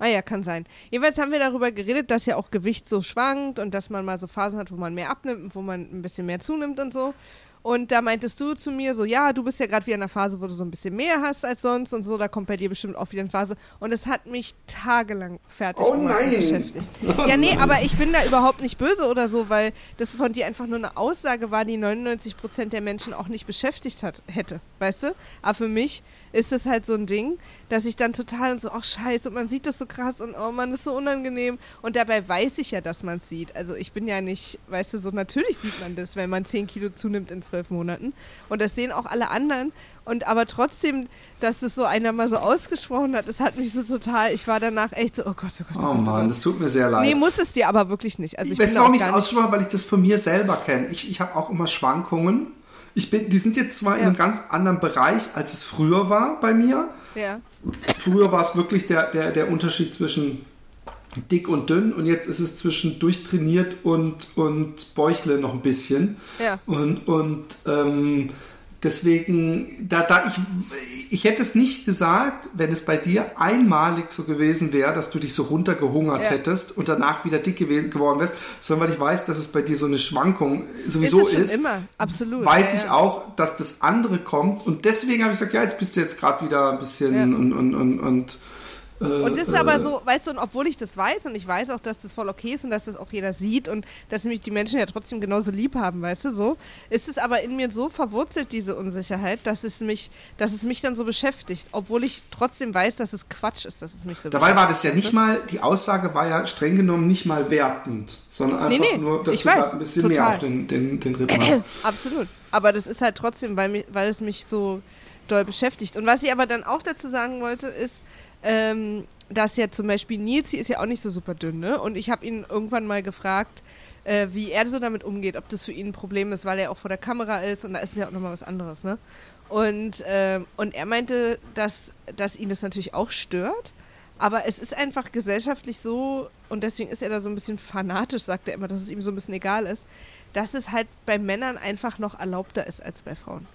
[0.00, 0.66] Ah ja, kann sein.
[0.90, 4.18] Jedenfalls haben wir darüber geredet, dass ja auch Gewicht so schwankt und dass man mal
[4.18, 6.92] so Phasen hat, wo man mehr abnimmt und wo man ein bisschen mehr zunimmt und
[6.92, 7.14] so.
[7.64, 10.08] Und da meintest du zu mir so, ja, du bist ja gerade wieder in einer
[10.10, 12.58] Phase, wo du so ein bisschen mehr hast als sonst und so, da kommt bei
[12.58, 13.56] dir bestimmt auch wieder eine Phase.
[13.80, 16.28] Und es hat mich tagelang fertig Oh nein.
[16.30, 16.90] beschäftigt.
[17.26, 20.44] Ja, nee, aber ich bin da überhaupt nicht böse oder so, weil das von dir
[20.46, 24.60] einfach nur eine Aussage war, die 99 Prozent der Menschen auch nicht beschäftigt hat, hätte,
[24.80, 25.14] weißt du?
[25.40, 26.02] Aber für mich
[26.34, 29.48] ist es halt so ein Ding, dass ich dann total so, ach scheiße, und man
[29.48, 31.58] sieht das so krass und oh man, ist so unangenehm.
[31.80, 33.54] Und dabei weiß ich ja, dass man es sieht.
[33.54, 36.66] Also ich bin ja nicht, weißt du, so natürlich sieht man das, wenn man 10
[36.66, 38.12] Kilo zunimmt in zwölf Monaten.
[38.48, 39.72] Und das sehen auch alle anderen.
[40.04, 41.06] Und aber trotzdem,
[41.38, 44.58] dass es so einer mal so ausgesprochen hat, das hat mich so total, ich war
[44.58, 46.04] danach echt so, oh Gott, oh Gott, oh, Oh Gott.
[46.04, 47.06] Mann, oh das tut mir sehr leid.
[47.06, 48.40] Nee, muss es dir aber wirklich nicht.
[48.40, 49.52] Also ich du, da warum ich es ausspreche?
[49.52, 50.88] Weil ich das von mir selber kenne.
[50.88, 52.48] Ich, ich habe auch immer Schwankungen.
[52.94, 54.06] Ich bin, die sind jetzt zwar in Ja.
[54.08, 56.88] einem ganz anderen Bereich, als es früher war bei mir.
[57.14, 57.40] Ja.
[57.98, 60.44] Früher war es wirklich der, der, der Unterschied zwischen
[61.30, 66.16] dick und dünn und jetzt ist es zwischen durchtrainiert und, und Bäuchle noch ein bisschen.
[66.40, 66.58] Ja.
[66.66, 68.30] Und, und ähm,
[68.84, 74.24] deswegen, da, da ich, ich hätte es nicht gesagt, wenn es bei dir einmalig so
[74.24, 76.30] gewesen wäre, dass du dich so runtergehungert Ja.
[76.30, 79.62] hättest und danach wieder dick gewesen, geworden wärst, sondern weil ich weiß, dass es bei
[79.62, 81.56] dir so eine Schwankung sowieso ist ist.
[81.56, 82.44] immer, absolut.
[82.44, 82.92] Weiß ja, ich ja.
[82.92, 86.20] auch, dass das andere kommt und deswegen habe ich gesagt, ja, jetzt bist du jetzt
[86.20, 88.38] gerade wieder ein bisschen und, und, und, und
[89.00, 91.46] Und das ist äh, aber so, weißt du, und obwohl ich das weiß und ich
[91.46, 94.24] weiß auch, dass das voll okay ist und dass das auch jeder sieht und dass
[94.24, 96.56] mich die Menschen ja trotzdem genauso lieb haben, weißt du, so,
[96.90, 100.80] ist es aber in mir so verwurzelt, diese Unsicherheit, dass es mich, dass es mich
[100.80, 104.28] dann so beschäftigt, obwohl ich trotzdem weiß, dass es Quatsch ist, dass es mich so
[104.28, 108.16] Dabei war das ja nicht mal, die Aussage war ja streng genommen nicht mal wertend,
[108.28, 110.18] sondern einfach Nee, nee, nur, dass du weiß, ein bisschen total.
[110.18, 111.64] mehr auf den, den, den Rippen hast.
[111.82, 112.28] Absolut.
[112.50, 114.80] Aber das ist halt trotzdem, weil, mich, weil es mich so
[115.28, 115.96] doll beschäftigt.
[115.96, 118.02] Und was ich aber dann auch dazu sagen wollte, ist,
[118.44, 121.80] ähm, dass ja zum Beispiel Nils hier ist ja auch nicht so super dünn, ne?
[121.80, 123.62] Und ich habe ihn irgendwann mal gefragt,
[124.04, 126.70] äh, wie er so damit umgeht, ob das für ihn ein Problem ist, weil er
[126.70, 128.98] auch vor der Kamera ist und da ist es ja auch nochmal was anderes, ne?
[129.48, 133.72] Und, ähm, und er meinte, dass, dass ihn das natürlich auch stört.
[134.18, 138.22] Aber es ist einfach gesellschaftlich so, und deswegen ist er da so ein bisschen fanatisch,
[138.22, 139.86] sagt er immer, dass es ihm so ein bisschen egal ist,
[140.32, 143.46] dass es halt bei Männern einfach noch erlaubter ist als bei Frauen.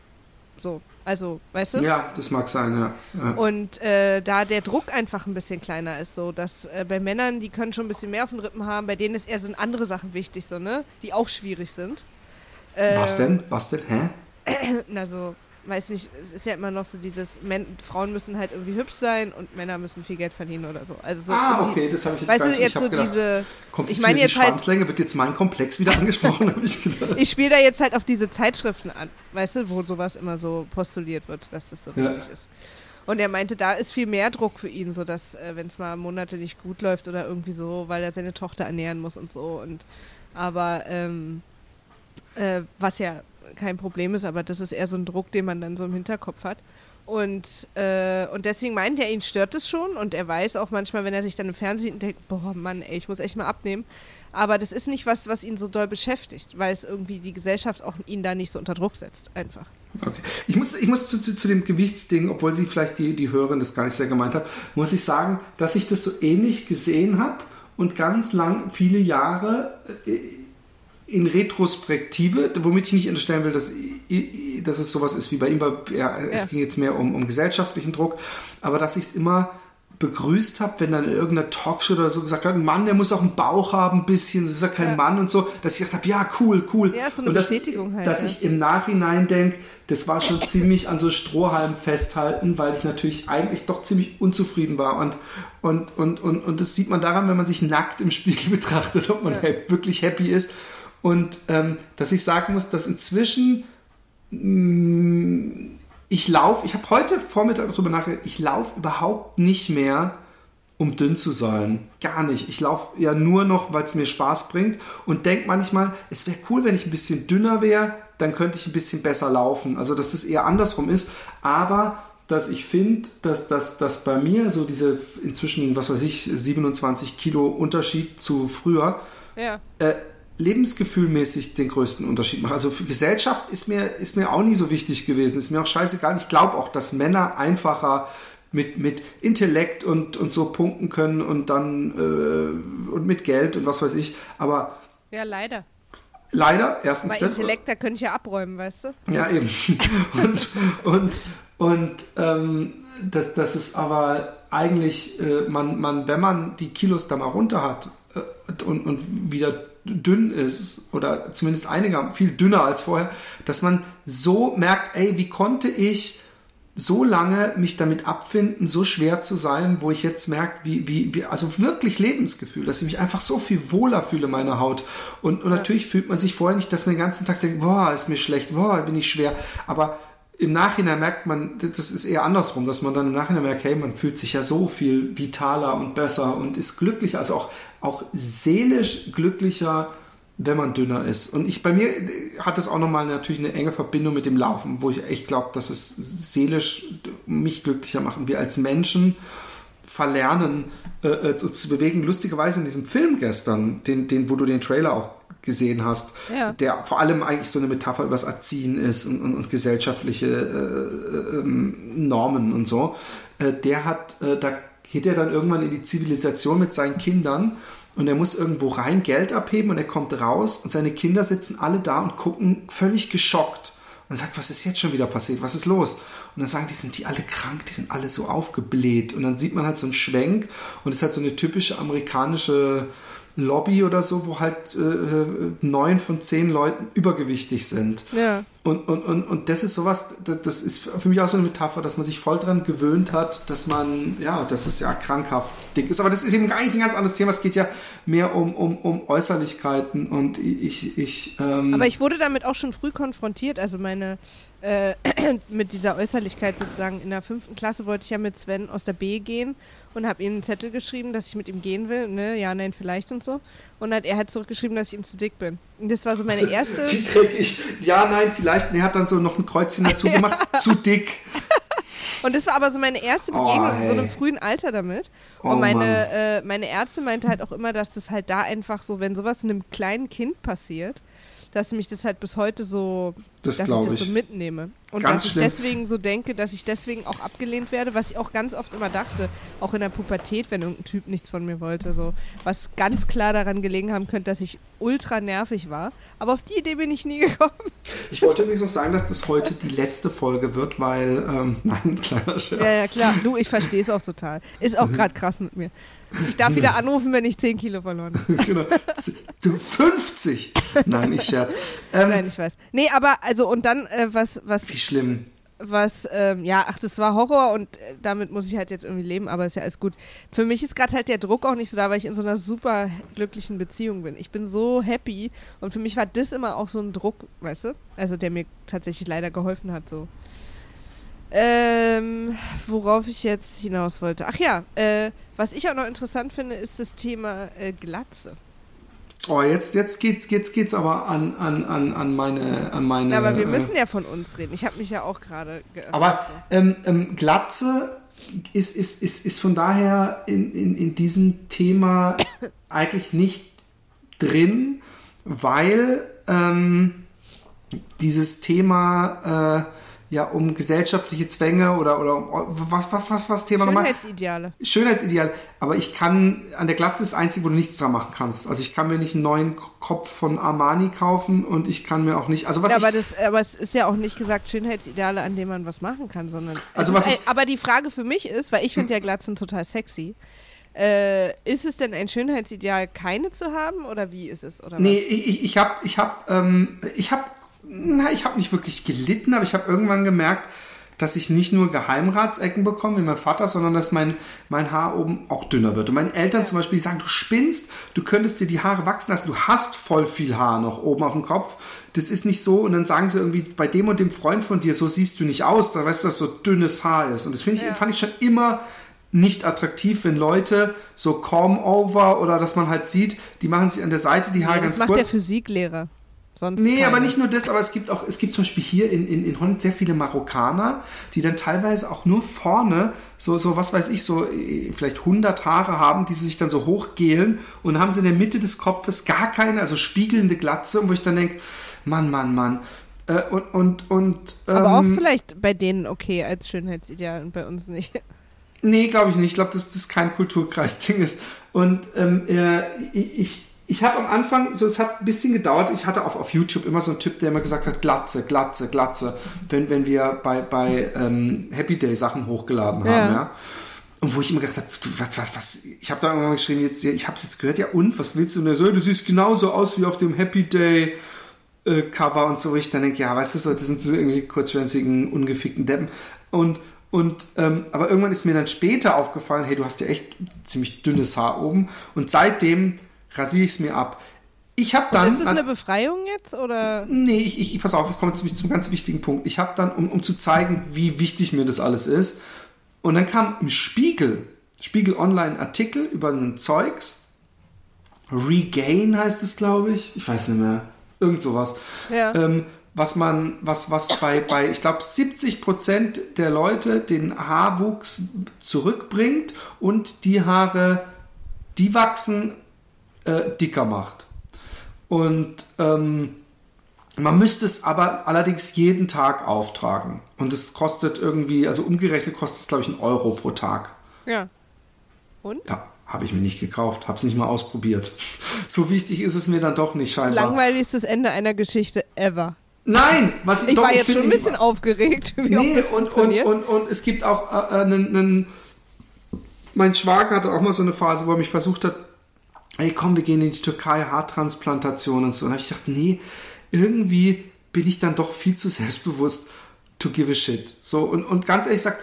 [0.61, 1.79] So, also, weißt du?
[1.79, 2.93] Ja, das mag sein, ja.
[3.13, 3.31] ja.
[3.31, 7.39] Und äh, da der Druck einfach ein bisschen kleiner ist, so dass äh, bei Männern,
[7.39, 9.57] die können schon ein bisschen mehr auf den Rippen haben, bei denen ist eher sind
[9.57, 10.83] andere Sachen wichtig, so, ne?
[11.01, 12.03] Die auch schwierig sind.
[12.75, 13.43] Äh, Was denn?
[13.49, 13.81] Was denn?
[13.87, 14.09] Hä?
[14.87, 18.51] Na so, weiß nicht, es ist ja immer noch so dieses, Men Frauen müssen halt
[18.51, 20.95] irgendwie hübsch sein und Männer müssen viel Geld verdienen oder so.
[21.03, 22.61] Also so ah, um die- okay, das habe ich jetzt Weißt gar du, nicht.
[22.61, 24.99] jetzt ich so gedacht, diese, kommt ich jetzt meine wieder die jetzt halt- Schwanzlänge, wird
[24.99, 27.11] jetzt mein Komplex wieder angesprochen, habe ich gedacht.
[27.17, 30.65] ich spiele da jetzt halt auf diese Zeitschriften an, weißt du, wo sowas immer so
[30.71, 32.03] postuliert wird, dass das so Ja.
[32.09, 32.47] wichtig ist.
[33.05, 35.77] Und er meinte, da ist viel mehr Druck für ihn, so dass äh, wenn es
[35.79, 39.31] mal Monate nicht gut läuft oder irgendwie so, weil er seine Tochter ernähren muss und
[39.31, 39.59] so.
[39.63, 39.83] Und
[40.35, 41.41] aber ähm,
[42.35, 43.21] äh, was ja
[43.55, 45.93] kein Problem ist, aber das ist eher so ein Druck, den man dann so im
[45.93, 46.57] Hinterkopf hat.
[47.09, 51.03] Und, äh, und deswegen meint er, ihn stört es schon und er weiß auch manchmal,
[51.03, 53.83] wenn er sich dann im Fernsehen denkt, boah Mann, ey, ich muss echt mal abnehmen.
[54.31, 57.81] Aber das ist nicht was, was ihn so doll beschäftigt, weil es irgendwie die Gesellschaft
[57.81, 59.65] auch ihn da nicht so unter Druck setzt, einfach.
[60.05, 60.21] Okay.
[60.45, 63.59] Ich muss, ich muss zu, zu, zu dem Gewichtsding, obwohl sie vielleicht die, die Hörerin
[63.59, 67.17] das gar nicht sehr gemeint hat, muss ich sagen, dass ich das so ähnlich gesehen
[67.17, 67.43] habe
[67.75, 70.19] und ganz lang, viele Jahre äh,
[71.11, 73.71] in Retrospektive, womit ich nicht unterstellen will, dass,
[74.63, 76.47] dass es sowas ist wie bei ihm, weil ja, es Ja.
[76.49, 78.17] ging jetzt mehr um, um gesellschaftlichen Druck,
[78.61, 79.51] aber dass ich es immer
[79.99, 83.19] begrüßt habe, wenn dann in irgendeiner Talkshow oder so gesagt hat, Mann, der muss auch
[83.21, 84.95] einen Bauch haben, ein bisschen, das ist ja kein Ja.
[84.95, 86.95] Mann und so, dass ich gedacht habe, ja, cool, cool.
[86.95, 88.27] Ja, so eine und dass, Bestätigung halt, Dass ja.
[88.29, 89.57] ich im Nachhinein denke,
[89.87, 94.77] das war schon ziemlich an so Strohhalm festhalten, weil ich natürlich eigentlich doch ziemlich unzufrieden
[94.77, 94.95] war.
[94.95, 95.17] Und,
[95.61, 99.09] und, und, und, und das sieht man daran, wenn man sich nackt im Spiegel betrachtet,
[99.09, 99.33] ob man
[99.67, 100.51] wirklich happy ist.
[101.01, 103.63] Und ähm, dass ich sagen muss, dass inzwischen
[104.31, 105.75] mh,
[106.09, 110.15] ich laufe, ich habe heute Vormittag darüber nachgedacht, ich laufe überhaupt nicht mehr
[110.77, 111.87] um dünn zu sein.
[111.99, 112.47] Gar nicht.
[112.47, 116.37] Ich laufe ja nur noch, weil es mir Spaß bringt und denke manchmal, es wäre
[116.49, 119.77] cool, wenn ich ein bisschen dünner wäre, dann könnte ich ein bisschen besser laufen.
[119.77, 121.09] Also, dass das eher andersrum ist.
[121.41, 126.29] Aber dass ich finde, dass, dass, dass bei mir so diese inzwischen, was weiß ich,
[126.33, 129.01] 27 Kilo Unterschied zu früher,
[129.35, 129.59] Ja.
[129.79, 129.95] äh,
[130.39, 132.53] lebensgefühlmäßig den größten Unterschied macht.
[132.53, 135.37] Also für Gesellschaft ist mir, ist mir auch nie so wichtig gewesen.
[135.37, 136.15] Ist mir auch scheißegal.
[136.17, 138.07] Ich glaube auch, dass Männer einfacher
[138.51, 143.65] mit, mit Intellekt und, und so punkten können und dann äh, und mit Geld und
[143.65, 144.15] was weiß ich.
[144.37, 144.79] Aber
[145.11, 145.65] Ja, leider.
[146.31, 147.33] leider, erstens das.
[147.33, 148.93] Intellekt, da könnte ich ja abräumen, weißt du?
[149.11, 149.49] Ja, eben.
[150.23, 150.49] und
[150.85, 151.19] und,
[151.57, 152.73] und ähm,
[153.03, 157.61] das, das ist aber eigentlich, äh, man, man, wenn man die Kilos da mal runter
[157.61, 163.11] hat äh, und, und wieder dünn ist oder zumindest einige viel dünner als vorher,
[163.45, 166.21] dass man so merkt, ey, wie konnte ich
[166.79, 171.13] so lange mich damit abfinden, so schwer zu sein, wo ich jetzt merke, wie, wie,
[171.13, 174.83] wie, also wirklich Lebensgefühl, dass ich mich einfach so viel wohler fühle in meiner Haut.
[175.21, 177.93] Und, und natürlich fühlt man sich vorher nicht, dass man den ganzen Tag denkt, boah,
[177.93, 179.35] ist mir schlecht, boah, bin ich schwer.
[179.67, 179.99] Aber
[180.37, 183.75] im Nachhinein merkt man, das ist eher andersrum, dass man dann im Nachhinein merkt, hey,
[183.75, 188.03] man fühlt sich ja so viel vitaler und besser und ist glücklicher, also auch, auch
[188.13, 189.89] seelisch glücklicher,
[190.37, 191.33] wenn man dünner ist.
[191.33, 191.89] Und ich bei mir
[192.39, 195.49] hat das auch nochmal natürlich eine enge Verbindung mit dem Laufen, wo ich echt glaube,
[195.53, 195.95] dass es
[196.33, 196.85] seelisch
[197.25, 198.17] mich glücklicher macht.
[198.17, 199.15] Und wir als Menschen
[199.85, 200.65] verlernen,
[201.03, 202.03] äh, äh, uns zu bewegen.
[202.03, 205.11] Lustigerweise in diesem Film gestern, den, den, wo du den Trailer auch
[205.41, 206.53] gesehen hast, Ja.
[206.53, 211.37] der vor allem eigentlich so eine Metapher übers Erziehen ist und, und, und gesellschaftliche äh,
[211.37, 212.95] ähm, Normen und so.
[213.39, 214.57] Äh, der hat, äh, da
[214.91, 217.57] geht er dann irgendwann in die Zivilisation mit seinen Kindern
[217.95, 221.59] und er muss irgendwo rein Geld abheben und er kommt raus und seine Kinder sitzen
[221.59, 223.73] alle da und gucken völlig geschockt.
[224.07, 225.43] Und sagt, was ist jetzt schon wieder passiert?
[225.43, 226.01] Was ist los?
[226.35, 227.63] Und dann sagen die, sind die alle krank?
[227.67, 229.13] Die sind alle so aufgebläht.
[229.13, 230.49] Und dann sieht man halt so einen Schwenk
[230.83, 232.87] und es ist halt so eine typische amerikanische
[233.41, 238.05] Lobby oder so, wo halt äh, neun von zehn Leuten übergewichtig sind.
[238.11, 238.43] Ja.
[238.63, 241.81] Und, und, und, und das ist sowas, das ist für mich auch so eine Metapher,
[241.81, 245.89] dass man sich voll dran gewöhnt hat, dass man, ja, das ist ja krankhaft dick
[245.89, 245.99] ist.
[245.99, 247.31] Aber das ist eben eigentlich ein ganz anderes Thema.
[247.31, 247.67] Es geht ja
[248.05, 252.73] mehr um, um, um Äußerlichkeiten und ich, ich, ähm, Aber ich wurde damit auch schon
[252.73, 253.59] früh konfrontiert.
[253.59, 254.17] Also meine,
[254.61, 254.93] äh,
[255.49, 257.01] mit dieser Äußerlichkeit sozusagen.
[257.01, 259.55] In der fünften Klasse wollte ich ja mit Sven aus der B gehen
[259.93, 262.07] und habe ihm einen Zettel geschrieben, dass ich mit ihm gehen will.
[262.07, 262.37] Ne?
[262.37, 263.41] Ja, nein, vielleicht und so.
[263.79, 265.57] Und hat, er hat zurückgeschrieben, dass ich ihm zu dick bin.
[265.79, 266.91] Und das war so meine erste.
[266.91, 267.59] Wie dreckig.
[267.81, 268.71] Ja, nein, vielleicht.
[268.71, 270.37] Und er hat dann so noch ein Kreuzchen dazu gemacht.
[270.59, 271.19] Zu dick.
[272.21, 273.99] Und das war aber so meine erste Oh, Begegnung in so hey.
[273.99, 275.09] einem frühen Alter damit.
[275.43, 278.83] Oh, und meine, äh, meine Ärztin meinte halt auch immer, dass das halt da einfach
[278.83, 281.01] so, wenn sowas einem kleinen Kind passiert,
[281.51, 283.99] dass mich das halt bis heute so, Das dass ich das ich.
[284.07, 284.69] so mitnehme.
[284.91, 285.43] Und Ganz dass ich schlimm.
[285.45, 288.89] deswegen so denke, dass ich deswegen auch abgelehnt werde, was ich auch ganz oft immer
[288.89, 289.29] dachte,
[289.59, 292.13] auch in der Pubertät, wenn irgendein Typ nichts von mir wollte, so.
[292.43, 295.91] Was ganz klar daran gelegen haben könnte, dass ich ultra nervig war.
[296.19, 297.51] Aber auf die Idee bin ich nie gekommen.
[298.11, 301.99] Ich wollte übrigens noch sagen, dass das heute die letzte Folge wird, weil, ähm, nein,
[302.01, 302.61] kleiner Scherz.
[302.61, 303.13] Ja, ja, klar.
[303.23, 304.41] Du, ich verstehe es auch total.
[304.59, 305.69] Ist auch gerade krass mit mir.
[306.27, 308.33] Ich darf wieder anrufen, wenn ich 10 Kilo verloren habe.
[308.45, 308.65] genau.
[309.41, 310.53] Du 50!
[310.85, 311.53] Nein, ich scherz.
[311.93, 312.57] Ähm, Nein, ich weiß.
[312.71, 315.25] Nee, aber also und dann äh, was, was, Wie schlimm.
[315.59, 319.03] was, ähm, ja, ach, das war Horror und äh, damit muss ich halt jetzt irgendwie
[319.05, 319.93] leben, aber ist ja alles gut.
[320.31, 322.21] Für mich ist gerade halt der Druck auch nicht so da, weil ich in so
[322.21, 324.15] einer super glücklichen Beziehung bin.
[324.17, 325.31] Ich bin so happy
[325.61, 327.73] und für mich war das immer auch so ein Druck, weißt du?
[327.97, 330.07] Also der mir tatsächlich leider geholfen hat, so.
[331.31, 332.35] Ähm,
[332.65, 334.27] worauf ich jetzt hinaus wollte.
[334.27, 338.35] Ach ja, äh, was ich auch noch interessant finde, ist das Thema äh, Glatze.
[339.29, 343.09] Oh, jetzt, jetzt geht's, jetzt geht's aber an, an, an, an meine, an meine.
[343.11, 344.53] Na, aber wir äh, müssen ja von uns reden.
[344.53, 345.93] Ich habe mich ja auch gerade geöffnet.
[345.93, 348.01] Aber ähm, ähm, Glatze
[348.51, 352.17] ist, ist, ist, ist von daher in, in, in diesem Thema
[352.69, 353.49] eigentlich nicht
[354.17, 354.81] drin,
[355.23, 357.05] weil ähm,
[358.01, 359.79] dieses Thema äh,
[360.11, 362.27] ja um gesellschaftliche Zwänge oder, oder um,
[362.71, 363.85] was, was, was, was Thema nochmal?
[363.85, 364.53] Schönheitsideale.
[364.61, 368.11] Schönheitsideal, aber ich kann, an der Glatze ist das Einzige, wo du nichts dran machen
[368.17, 368.47] kannst.
[368.47, 372.17] Also ich kann mir nicht einen neuen Kopf von Armani kaufen und ich kann mir
[372.17, 374.49] auch nicht, also was Ja, ich, aber, das, aber es ist ja auch nicht gesagt
[374.49, 376.57] Schönheitsideale, an denen man was machen kann, sondern.
[376.73, 379.35] Also was ist, ich- aber die Frage für mich ist, weil ich finde ja Glatzen
[379.35, 380.15] total sexy.
[380.75, 384.63] Äh, ist es denn ein Schönheitsideal, keine zu haben oder wie ist es?
[384.63, 387.23] Oder Nee, ich, ich, ich habe, ich habe, ähm, ich habe,
[387.69, 390.49] na, ich habe nicht wirklich gelitten, aber ich habe irgendwann gemerkt,
[390.97, 394.17] dass ich nicht nur Geheimratsecken bekomme wie mein Vater, sondern dass mein,
[394.49, 395.87] mein Haar oben auch dünner wird.
[395.87, 399.11] Und meine Eltern zum Beispiel die sagen, du spinnst, du könntest dir die Haare wachsen
[399.13, 401.55] lassen, du hast voll viel Haar noch oben auf dem Kopf.
[401.93, 402.57] Das ist nicht so.
[402.61, 405.23] Und dann sagen sie irgendwie, bei dem und dem Freund von dir, so siehst du
[405.23, 407.25] nicht aus, da weißt du, dass so dünnes Haar ist.
[407.25, 407.75] Und das finde ich, Ja.
[407.75, 408.59] fand ich schon immer
[409.13, 413.89] nicht attraktiv, wenn Leute so Comb-Over oder dass man halt sieht, die machen sich an
[413.89, 414.97] der Seite die Haare Ja, das ganz macht kurz.
[414.97, 415.87] der Physiklehrer.
[416.39, 416.87] Sonst Nee, keiner.
[416.87, 419.25] aber nicht nur das, aber es gibt auch, es gibt zum Beispiel hier in, in,
[419.25, 420.81] in Holland sehr viele Marokkaner,
[421.13, 425.43] die dann teilweise auch nur vorne so, so was weiß ich, so äh, vielleicht 100
[425.43, 428.57] Haare haben, die sie sich dann so hochgelen und haben sie in der Mitte des
[428.57, 431.41] Kopfes gar keine, also spiegelnde Glatze, wo ich dann denke,
[431.83, 432.61] Mann, Mann, Mann.
[433.07, 437.45] Äh, und, und, und, Aber auch ähm, vielleicht bei denen okay als Schönheitsideal und bei
[437.45, 437.91] uns nicht.
[438.61, 439.27] Nee, glaube ich nicht.
[439.27, 441.21] Ich glaube, dass das kein Kulturkreisding ist.
[441.53, 445.85] Und ähm, äh, ich, ich, habe am Anfang, so es hat ein bisschen gedauert, ich
[445.85, 449.17] hatte auf, auf YouTube immer so einen Typ, der immer gesagt hat, Glatze, Glatze, Glatze,
[449.47, 453.11] wenn, wenn wir bei, bei ähm, Happy Day Sachen hochgeladen haben, Ja.
[453.11, 453.31] ja.
[454.01, 454.67] Und wo ich immer gedacht habe,
[454.97, 457.67] was, was, was, ich habe da irgendwann geschrieben, jetzt, ich habe es jetzt gehört, ja
[457.73, 458.39] und, was willst du?
[458.39, 460.93] Und er so, du siehst genauso aus wie auf dem Happy Day
[461.65, 464.21] äh, Cover und so, ich dann denke, ja, weißt du, so, das sind so irgendwie
[464.21, 465.89] kurzschwänzigen, ungefickten Deppen.
[466.31, 466.59] Und,
[466.91, 470.15] und, ähm, aber irgendwann ist mir dann später aufgefallen, hey, du hast ja echt
[470.45, 471.67] ziemlich dünnes Haar oben.
[471.93, 472.75] Und seitdem
[473.13, 474.01] rasiere ich es mir ab.
[474.55, 475.13] Ich habe dann.
[475.13, 476.85] ist das eine Befreiung jetzt oder?
[476.85, 479.25] Nee, ich, ich, pass auf, ich komme jetzt zum ganz wichtigen Punkt.
[479.25, 482.21] Ich habe dann, um, um zu zeigen, wie wichtig mir das alles ist,
[482.81, 484.27] und dann kam im Spiegel,
[484.61, 487.13] Spiegel Online ein Artikel über einen Zeugs.
[488.11, 489.95] Regain heißt es, glaube ich.
[489.95, 490.63] Ich weiß nicht mehr.
[490.99, 491.55] Irgend sowas.
[491.89, 492.13] Ja.
[492.15, 498.03] Ähm, was man, was, was bei, bei ich glaube, 70 Prozent der Leute den Haarwuchs
[498.39, 500.85] zurückbringt und die Haare,
[501.57, 502.35] die wachsen,
[503.09, 504.05] äh, dicker macht.
[504.87, 506.15] Und ähm,
[506.97, 510.01] man müsste es aber allerdings jeden Tag auftragen.
[510.17, 513.73] Und es kostet irgendwie, also umgerechnet kostet es, glaube ich, einen Euro pro Tag.
[514.05, 514.29] Ja.
[515.21, 515.41] Und?
[515.47, 517.91] Ja, habe ich mir nicht gekauft, habe es nicht mal ausprobiert.
[518.47, 520.25] So wichtig ist es mir dann doch nicht scheinbar.
[520.25, 522.35] Langweilistes Ende einer Geschichte ever.
[522.65, 525.69] Nein, was ich, Ich doch, war jetzt schon finde, ein bisschen aufgeregt, wie Nee, das
[525.69, 528.27] und, und, und, und es gibt auch äh, einen, einen.
[529.53, 531.75] Mein Schwager hatte auch mal so eine Phase, wo er mich versucht hat,
[532.59, 535.25] ey komm, wir gehen in die Türkei, Haartransplantation und so.
[535.25, 535.99] Und habe ich gedacht, nee,
[536.51, 539.29] irgendwie bin ich dann doch viel zu selbstbewusst
[539.79, 540.55] to give a shit.
[540.59, 541.81] So, und, und ganz ehrlich gesagt,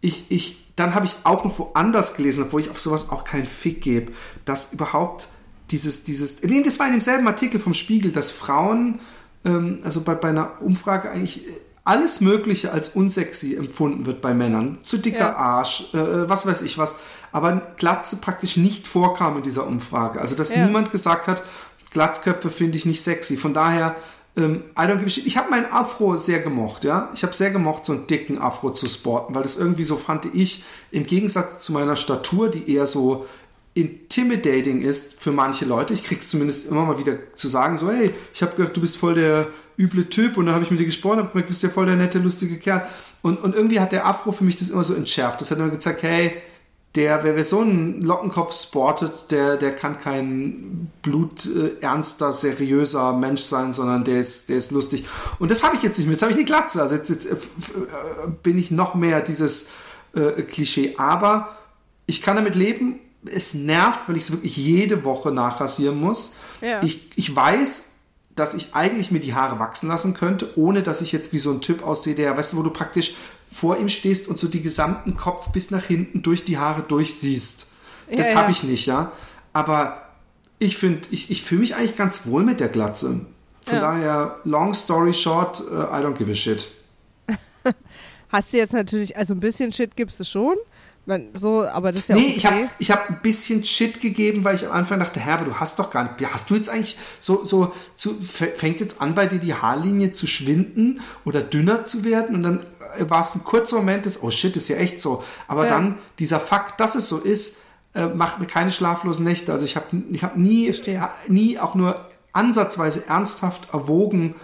[0.00, 3.46] ich, ich, dann habe ich auch noch woanders gelesen, obwohl ich auf sowas auch keinen
[3.46, 4.12] Fick gebe,
[4.44, 5.28] dass überhaupt
[5.70, 9.00] dieses, dieses, nee, das war in demselben Artikel vom Spiegel, dass Frauen,
[9.44, 11.52] ähm, also bei, bei einer Umfrage eigentlich äh,
[11.84, 14.78] alles Mögliche als unsexy empfunden wird bei Männern.
[14.82, 15.36] Zu dicker Ja.
[15.36, 16.96] Arsch, äh, was weiß ich was.
[17.32, 20.20] Aber Glatze praktisch nicht vorkam in dieser Umfrage.
[20.20, 20.66] Also, dass Ja.
[20.66, 21.42] niemand gesagt hat,
[21.90, 23.36] Glatzköpfe finde ich nicht sexy.
[23.36, 23.96] Von daher,
[24.36, 25.26] ähm, I don't give a shit.
[25.26, 27.10] Ich habe meinen Afro sehr gemocht, ja.
[27.14, 30.26] Ich habe sehr gemocht, so einen dicken Afro zu sporten, weil das irgendwie so fand
[30.34, 33.26] ich, im Gegensatz zu meiner Statur, die eher so
[33.74, 35.94] intimidating ist für manche Leute.
[35.94, 38.96] Ich krieg's zumindest immer mal wieder zu sagen, so, hey, ich habe gehört, du bist
[38.96, 41.62] voll der üble Typ und dann habe ich mit dir gesprochen, hab gemerkt, du bist
[41.62, 42.86] ja voll der nette, lustige Kerl.
[43.22, 45.40] Und, und irgendwie hat der Afro für mich das immer so entschärft.
[45.40, 46.32] Das hat immer gezeigt, hey,
[46.94, 53.72] der, wer, wer so einen Lockenkopf sportet, der, der kann kein bluternster, seriöser Mensch sein,
[53.72, 55.06] sondern der ist, der ist lustig.
[55.38, 56.12] Und das habe ich jetzt nicht mehr.
[56.12, 56.82] Jetzt habe ich eine Glatze.
[56.82, 57.36] Also jetzt, jetzt äh, äh,
[58.42, 59.68] bin ich noch mehr dieses
[60.14, 60.94] äh, Klischee.
[60.98, 61.56] Aber
[62.04, 62.98] ich kann damit leben.
[63.24, 66.34] Es nervt, weil ich es wirklich jede Woche nachrasieren muss.
[66.60, 66.82] Ja.
[66.82, 67.91] Ich, ich weiß,
[68.34, 71.50] dass ich eigentlich mir die Haare wachsen lassen könnte, ohne dass ich jetzt wie so
[71.50, 73.14] ein Typ aussehe, der, weißt du, wo du praktisch
[73.50, 77.66] vor ihm stehst und so die gesamten Kopf bis nach hinten durch die Haare durchsiehst.
[78.16, 79.12] Das Ja, habe ich nicht, ja.
[79.52, 80.02] Aber
[80.58, 83.26] ich finde, ich, ich fühle mich eigentlich ganz wohl mit der Glatze.
[83.66, 83.80] Von Ja.
[83.80, 86.68] daher, long story short, äh, I don't give a shit.
[88.28, 90.56] Hast du jetzt natürlich, also ein bisschen Shit gibst du schon.
[91.34, 92.34] So, aber das ist ja nee, okay.
[92.36, 95.46] ich habe ich hab ein bisschen Shit gegeben, weil ich am Anfang dachte, Herr, aber
[95.46, 96.32] du hast doch gar nicht.
[96.32, 100.28] Hast du jetzt eigentlich so, so, zu, fängt jetzt an, bei dir die Haarlinie zu
[100.28, 102.36] schwinden oder dünner zu werden?
[102.36, 102.60] Und dann
[102.98, 105.24] äh, war es ein kurzer Moment des, oh shit, ist ja echt so.
[105.48, 105.70] Aber Ja.
[105.70, 107.56] dann dieser Fakt, dass es so ist,
[107.94, 109.52] äh, macht mir keine schlaflosen Nächte.
[109.52, 110.98] Also ich habe ich hab nie, Verstehe.
[111.26, 114.36] äh, nie auch nur ansatzweise ernsthaft erwogen,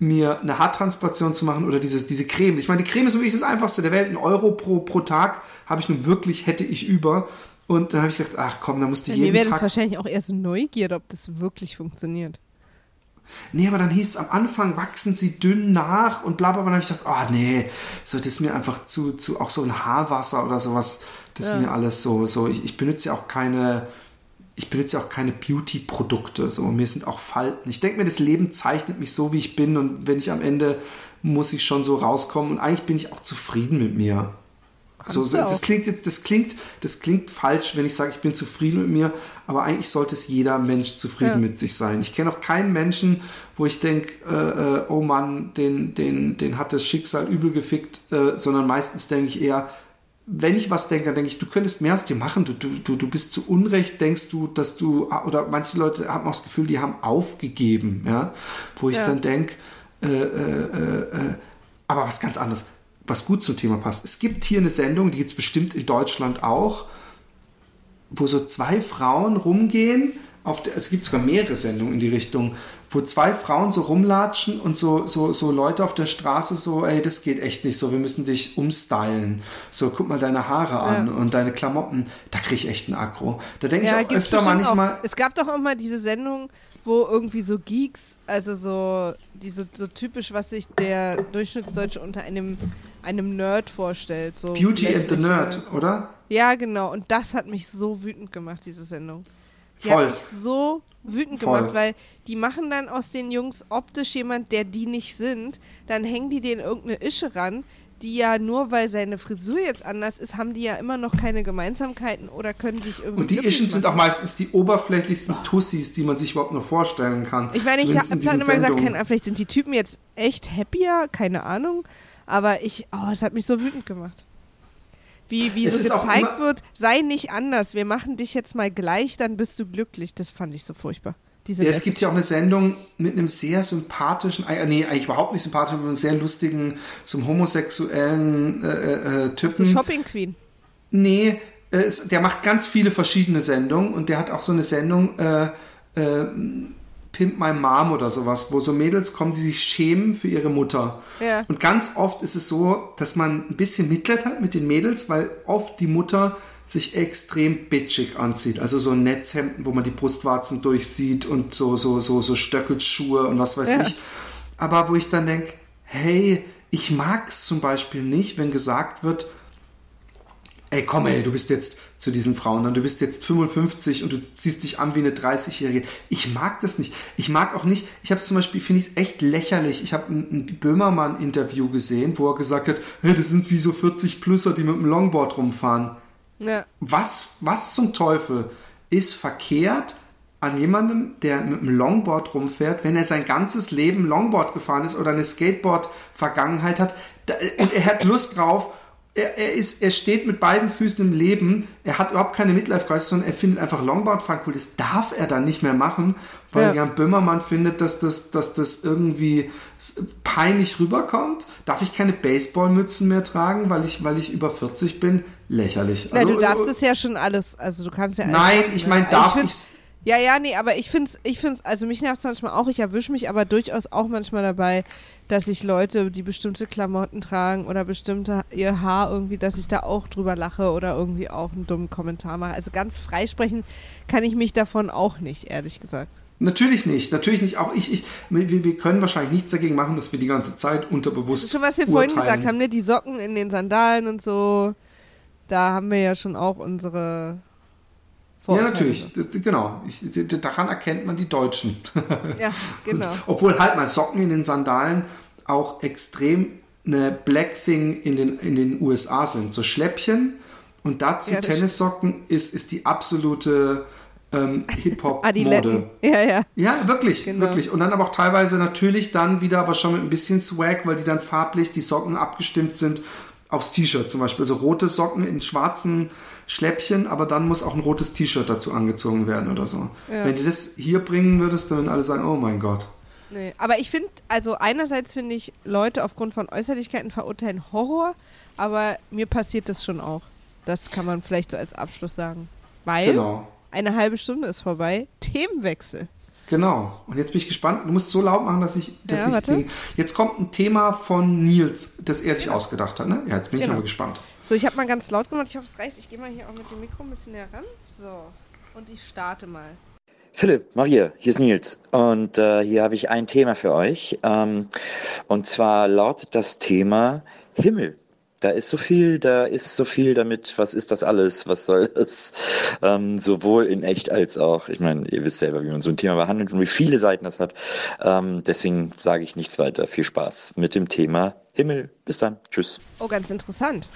[0.00, 2.58] mir eine Haartransplantation zu machen oder dieses, diese Creme.
[2.58, 4.08] Ich meine, die Creme ist wirklich das einfachste der Welt.
[4.08, 7.28] Ein Euro pro, pro Tag habe ich nun wirklich, hätte ich über.
[7.66, 9.62] Und dann habe ich gedacht, ach komm, da musste Ja, jeden mir wäre das Tag.
[9.62, 12.40] wahrscheinlich auch eher so Neugierde, ob das wirklich funktioniert.
[13.52, 16.72] Nee, aber dann hieß es am Anfang, wachsen sie dünn nach und bla bla bla.
[16.72, 17.70] Dann habe ich gedacht, oh nee,
[18.02, 21.00] so, das ist mir einfach zu, zu, auch so ein Haarwasser oder sowas,
[21.34, 21.58] das ist Ja.
[21.60, 23.86] mir alles so, so, ich, ich benutze ja auch keine,
[24.56, 27.70] ich benutze ja auch keine Beauty-Produkte, so, mir sind auch Falten.
[27.70, 30.42] Ich denke mir, das Leben zeichnet mich so, wie ich bin und wenn ich am
[30.42, 30.78] Ende
[31.22, 34.34] muss ich schon so rauskommen und eigentlich bin ich auch zufrieden mit mir.
[35.06, 38.18] So, Kannst du das klingt jetzt, das klingt, das klingt falsch, wenn ich sage, ich
[38.18, 39.12] bin zufrieden mit mir,
[39.46, 41.36] aber eigentlich sollte es jeder Mensch zufrieden Ja.
[41.38, 42.02] mit sich sein.
[42.02, 43.22] Ich kenne auch keinen Menschen,
[43.56, 48.00] wo ich denke, äh, äh, oh Mann, den, den, den hat das Schicksal übel gefickt,
[48.12, 49.70] äh, sondern meistens denke ich eher,
[50.32, 52.44] wenn ich was denke, dann denke ich, du könntest mehr aus dir machen.
[52.44, 56.32] Du, du, du bist zu Unrecht, denkst du, dass du, oder manche Leute haben auch
[56.32, 58.32] das Gefühl, die haben aufgegeben, ja.
[58.76, 59.06] Wo ich Ja.
[59.06, 59.54] dann denke,
[60.02, 61.34] äh, äh, äh, äh,
[61.88, 62.66] aber was ganz anderes,
[63.06, 64.04] was gut zum Thema passt.
[64.04, 66.84] Es gibt hier eine Sendung, die gibt es bestimmt in Deutschland auch,
[68.10, 70.12] wo so zwei Frauen rumgehen.
[70.64, 72.54] Der, es gibt sogar mehrere Sendungen in die Richtung,
[72.92, 77.00] wo zwei Frauen so rumlatschen und so, so, so Leute auf der Straße so, ey,
[77.00, 79.42] das geht echt nicht so, wir müssen dich umstylen.
[79.70, 81.12] So, guck mal deine Haare an Ja.
[81.12, 82.06] und deine Klamotten.
[82.32, 83.40] Da kriege ich echt einen Aggro.
[83.60, 84.94] Da denke Ja, ich auch öfter manchmal.
[84.94, 84.98] Auch.
[85.04, 86.50] Es gab doch auch mal diese Sendung,
[86.84, 92.22] wo irgendwie so Geeks, also so, die so, so typisch, was sich der Durchschnittsdeutsche unter
[92.22, 92.58] einem,
[93.02, 94.36] einem Nerd vorstellt.
[94.36, 96.08] So Beauty and the Nerd, oder?
[96.28, 96.90] Ja, genau.
[96.92, 99.22] Und das hat mich so wütend gemacht, diese Sendung.
[99.82, 100.06] Die Voll.
[100.06, 101.58] hat mich so wütend Voll.
[101.58, 101.94] gemacht, weil
[102.26, 105.58] die machen dann aus den Jungs optisch jemand, der die nicht sind.
[105.86, 107.64] Dann hängen die denen irgendeine Ische ran,
[108.02, 111.42] die ja nur weil seine Frisur jetzt anders ist, haben die ja immer noch keine
[111.42, 113.20] Gemeinsamkeiten oder können sich irgendwie.
[113.20, 117.24] Und die Ischen sind auch meistens die oberflächlichsten Tussis, die man sich überhaupt nur vorstellen
[117.24, 117.50] kann.
[117.52, 120.50] Ich meine, ich habe diesen immer gesagt, keine Ahnung, vielleicht sind die Typen jetzt echt
[120.56, 121.84] happier, keine Ahnung.
[122.26, 124.24] Aber ich, oh, es hat mich so wütend gemacht.
[125.30, 129.16] Wie, wie Es so gezeigt wird, sei nicht anders, wir machen dich jetzt mal gleich,
[129.16, 130.14] dann bist du glücklich.
[130.14, 131.14] Das fand ich so furchtbar.
[131.46, 135.32] Ja, es gibt ja auch eine Sendung mit einem sehr sympathischen, äh, nee, eigentlich überhaupt
[135.32, 136.74] nicht sympathischen, aber einem sehr lustigen,
[137.04, 139.64] so einem homosexuellen äh, äh, Typen.
[139.66, 140.36] so Shopping Queen.
[140.90, 144.62] Nee, äh, es, der macht ganz viele verschiedene Sendungen und der hat auch so eine
[144.62, 145.46] Sendung, äh,
[145.96, 146.26] äh,
[147.12, 151.02] Pimp My Mom oder sowas, wo so Mädels kommen, die sich schämen für ihre Mutter.
[151.20, 151.44] Ja.
[151.48, 155.08] Und ganz oft ist es so, dass man ein bisschen Mitleid hat mit den Mädels,
[155.08, 156.36] weil oft die Mutter
[156.66, 158.60] sich extrem bitchig anzieht.
[158.60, 163.38] Also so Netzhemden, wo man die Brustwarzen durchsieht und so, so, so, so Stöckelschuhe und
[163.40, 163.82] was weiß Ja.
[163.82, 163.96] ich.
[164.56, 165.52] Aber wo ich dann denke,
[165.82, 169.26] hey, ich mag es zum Beispiel nicht, wenn gesagt wird,
[170.70, 174.12] ey, komm, ey, du bist jetzt zu diesen Frauen, dann du bist jetzt 55 und
[174.12, 175.86] du ziehst dich an wie eine 30-Jährige.
[176.08, 176.94] Ich mag das nicht.
[177.18, 179.82] Ich mag auch nicht, ich habe zum Beispiel, finde ich es echt lächerlich.
[179.82, 183.70] Ich habe ein, ein Böhmermann-Interview gesehen, wo er gesagt hat, hey, das sind wie so
[183.72, 185.96] 40-Plusser, die mit dem Longboard rumfahren.
[186.38, 186.64] Ja.
[186.80, 188.48] Was, was zum Teufel
[188.88, 189.94] ist verkehrt
[190.40, 194.96] an jemandem, der mit einem Longboard rumfährt, wenn er sein ganzes Leben Longboard gefahren ist
[194.96, 196.94] oder eine Skateboard-Vergangenheit hat
[197.26, 198.70] da, und er hat Lust drauf,
[199.14, 203.08] er, er, ist, er steht mit beiden Füßen im Leben, er hat überhaupt keine Midlife-Crisis,
[203.08, 204.52] sondern er findet einfach Longboard-Fahren cool.
[204.52, 206.14] Das darf er dann nicht mehr machen,
[206.52, 206.74] weil Ja.
[206.74, 209.50] Jan Böhmermann findet, dass das, dass das irgendwie
[210.22, 211.46] peinlich rüberkommt.
[211.64, 215.22] Darf ich keine Baseballmützen mehr tragen, weil ich, weil ich über 40 bin?
[215.48, 216.10] Lächerlich.
[216.12, 218.90] Na, du darfst äh, es ja schon alles, also du kannst ja Nein, ich ne?
[218.90, 219.70] meine, Also darf ich's?
[220.04, 222.68] Ja, ja, nee, aber ich finde es, ich find's, also mich nervt es manchmal auch,
[222.68, 224.82] ich erwische mich aber durchaus auch manchmal dabei,
[225.28, 229.80] dass ich Leute, die bestimmte Klamotten tragen oder bestimmte ihr Haar irgendwie, dass ich da
[229.80, 232.54] auch drüber lache oder irgendwie auch einen dummen Kommentar mache.
[232.54, 233.62] Also ganz freisprechen
[234.08, 236.10] kann ich mich davon auch nicht, ehrlich gesagt.
[236.38, 237.58] Natürlich nicht, natürlich nicht.
[237.58, 241.44] Auch ich, ich, wir, können wahrscheinlich nichts dagegen machen, dass wir die ganze Zeit unterbewusst
[241.44, 242.26] Das ist schon, was wir vorhin urteilen.
[242.26, 242.70] gesagt haben, ne?
[242.70, 244.74] Die Socken in den Sandalen und so,
[245.48, 247.42] da haben wir ja schon auch unsere
[248.50, 248.88] Ja, Vorurteile.
[248.90, 249.82] natürlich, das, genau.
[249.86, 250.00] Ich,
[250.40, 251.76] daran erkennt man die Deutschen.
[252.38, 252.50] Ja,
[252.84, 253.10] genau.
[253.26, 255.04] Obwohl halt mal Socken in den Sandalen
[255.44, 256.46] auch extrem
[256.86, 259.52] eine Black Thing in den, in den USA sind.
[259.52, 260.34] So Schläppchen
[260.82, 263.84] und dazu Ja, Tennissocken ist, ist die absolute
[264.32, 265.90] ähm, Hip-Hop-Mode.
[266.02, 266.42] Ja, ja.
[266.56, 267.40] Ja, wirklich, Genau.
[267.46, 267.70] wirklich.
[267.70, 270.96] Und dann aber auch teilweise natürlich dann wieder, aber schon mit ein bisschen Swag, weil
[270.96, 273.02] die dann farblich die Socken abgestimmt sind
[273.48, 274.44] aufs T-Shirt zum Beispiel.
[274.44, 276.10] Also rote Socken in schwarzen
[276.50, 279.88] Schläppchen, aber dann muss auch ein rotes T-Shirt dazu angezogen werden oder so.
[280.10, 280.24] Ja.
[280.24, 282.88] Wenn du das hier bringen würdest, dann würden alle sagen, oh mein Gott.
[283.30, 283.54] Nee.
[283.58, 288.16] Aber ich finde, also einerseits finde ich Leute aufgrund von Äußerlichkeiten verurteilen Horror,
[288.56, 290.22] aber mir passiert das schon auch.
[290.64, 292.48] Das kann man vielleicht so als Abschluss sagen.
[292.84, 293.46] Weil Genau.
[293.70, 295.06] eine halbe Stunde ist vorbei.
[295.20, 296.08] Themenwechsel.
[296.48, 297.00] Genau.
[297.06, 297.82] Und jetzt bin ich gespannt.
[297.86, 299.52] Du musst es so laut machen, dass ich, dass Ja, ich warte.
[299.54, 303.06] den, Jetzt kommt ein Thema von Nils, das er sich ausgedacht hat.
[303.06, 303.22] Ne?
[303.28, 303.74] Ja, jetzt bin ich Genau.
[303.74, 304.20] aber gespannt.
[304.50, 305.46] So, ich habe mal ganz laut gemacht.
[305.48, 305.96] Ich hoffe, es reicht.
[305.96, 307.62] Ich gehe mal hier auch mit dem Mikro ein bisschen näher ran.
[308.00, 308.24] So.
[308.74, 309.70] Und ich starte mal.
[310.32, 314.18] Philipp, Maria, hier ist Nils und äh, hier habe ich ein Thema für euch.
[314.24, 314.68] Ähm,
[315.28, 317.22] und zwar lautet das Thema
[317.54, 317.96] Himmel.
[318.40, 320.54] Da ist so viel, da ist so viel damit.
[320.56, 321.46] Was ist das alles?
[321.46, 322.32] Was soll das?
[322.82, 325.96] Ähm, sowohl in echt als auch, ich meine, ihr wisst selber, wie man so ein
[325.96, 327.54] Thema behandelt und wie viele Seiten das hat.
[328.00, 329.86] Ähm, deswegen sage ich nichts weiter.
[329.86, 331.90] Viel Spaß mit dem Thema Himmel.
[332.04, 332.38] Bis dann.
[332.50, 332.80] Tschüss.
[332.98, 333.86] Oh, ganz interessant.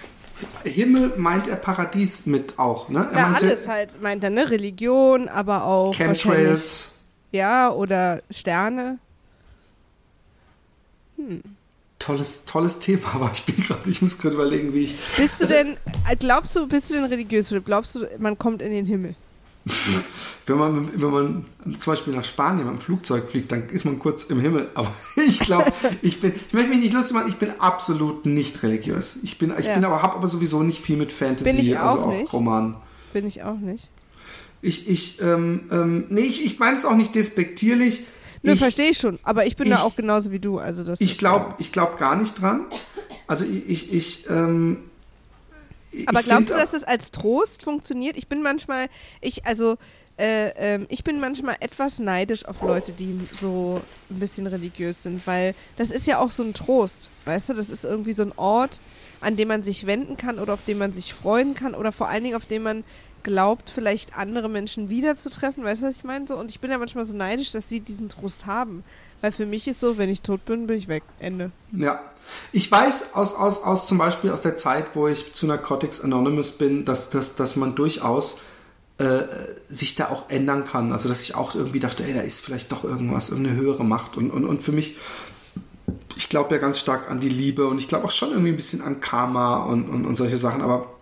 [0.65, 2.89] Himmel meint er Paradies mit auch.
[2.89, 3.01] Ne?
[3.13, 4.51] Er Na, meinte alles halt, meint er, ne?
[4.51, 6.93] Religion, aber auch Chemtrails.
[7.33, 8.99] Ja, oder Sterne.
[11.99, 14.97] tolles, tolles Thema, aber ich bin gerade, ich muss gerade überlegen, wie ich.
[15.17, 15.77] Bist du Also- denn,
[16.09, 17.65] äh, glaubst du, bist du denn religiös, Philipp?
[17.67, 19.15] Glaubst du, man kommt in den Himmel?
[20.47, 21.47] Wenn man, wenn man
[21.79, 24.69] zum Beispiel nach Spanien mit dem Flugzeug fliegt, dann ist man kurz im Himmel.
[24.75, 24.93] Aber
[25.27, 29.21] ich glaube, ich bin, ich möchte mich nicht lustig machen, ich bin absolut nicht religiös.
[29.23, 29.75] Ich bin, ich Ja.
[29.75, 32.31] bin aber, habe aber sowieso nicht viel mit Fantasy, Bin ich also auch auch nicht.
[32.35, 32.77] Romanen.
[33.15, 33.89] Bin ich auch nicht.
[34.61, 38.03] Ich, ich, ähm, ähm, nee, ich, ich meine es auch nicht despektierlich.
[38.43, 39.19] Nö, ich, verstehe ich schon.
[39.23, 40.59] Aber ich bin da ich- auch genauso wie du.
[40.59, 42.67] Also das ich glaube ich glaub gar nicht dran.
[43.27, 44.77] Also ich, ich, ich ähm,
[46.07, 48.17] Aber glaubst du, dass das als Trost funktioniert?
[48.17, 48.89] Ich bin manchmal,
[49.21, 49.77] ich, also,
[50.17, 53.81] äh, ähm, ich bin manchmal etwas neidisch auf Leute, die so
[54.11, 57.55] ein bisschen religiös sind, weil das ist ja auch so ein Trost, weißt du?
[57.55, 58.81] Das ist irgendwie so ein Ort,
[59.21, 62.09] an dem man sich wenden kann oder auf dem man sich freuen kann oder vor
[62.09, 62.85] allen Dingen auf dem man
[63.25, 66.29] glaubt, vielleicht andere Menschen wiederzutreffen, weißt du, was ich meine?
[66.29, 68.85] So, und ich bin ja manchmal so neidisch, dass sie diesen Trost haben.
[69.25, 71.03] Weil für mich ist so, wenn ich tot bin, bin ich weg.
[71.19, 71.51] Ende.
[71.73, 71.99] Ja,
[72.53, 76.53] ich weiß aus, aus, aus zum Beispiel aus der Zeit, wo ich zu Narcotics Anonymous
[76.53, 78.43] bin, dass, dass, dass man durchaus
[78.99, 79.23] äh,
[79.67, 80.93] sich da auch ändern kann.
[80.93, 84.19] Also dass ich auch irgendwie dachte, ey, da ist vielleicht doch irgendwas, irgendeine höhere Macht.
[84.19, 84.99] Und, und, und für mich,
[86.17, 88.57] ich glaube ja ganz stark an die Liebe und ich glaube auch schon irgendwie ein
[88.57, 90.61] bisschen an Karma und, und, und solche Sachen.
[90.61, 90.93] Aber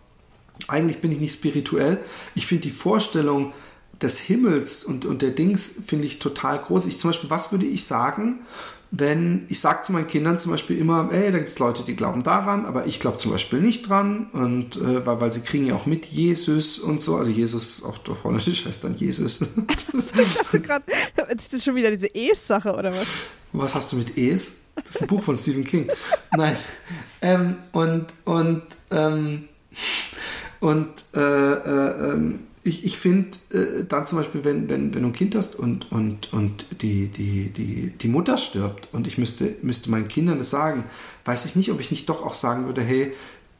[0.69, 1.99] eigentlich bin ich nicht spirituell.
[2.37, 3.53] Ich finde die Vorstellung
[4.03, 6.87] des Himmels und, und der Dings finde ich total groß.
[6.87, 8.41] Ich zum Beispiel, was würde ich sagen,
[8.91, 11.97] wenn ich sage zu meinen Kindern zum Beispiel immer, ey, da gibt es Leute, die
[11.97, 15.65] glauben daran, aber ich glaube zum Beispiel nicht dran und äh, weil, weil sie kriegen
[15.65, 19.41] ja auch mit Jesus und so, also Jesus auf, auf Holländisch heißt dann Jesus.
[20.15, 20.85] Ich dachte gerade,
[21.37, 23.07] ist das schon wieder diese Es-Sache oder was?
[23.53, 24.67] Was hast du mit Es?
[24.75, 25.89] Das ist ein Buch von Stephen King.
[26.37, 26.57] Nein.
[27.21, 29.49] Ähm, und und ähm,
[30.61, 35.09] und äh, äh, ähm, ich, ich finde äh, dann zum Beispiel, wenn, wenn, wenn du
[35.09, 39.57] ein Kind hast und, und, und die, die, die, die Mutter stirbt und ich müsste,
[39.63, 40.85] müsste meinen Kindern das sagen,
[41.25, 43.13] weiß ich nicht, ob ich nicht doch auch sagen würde, hey,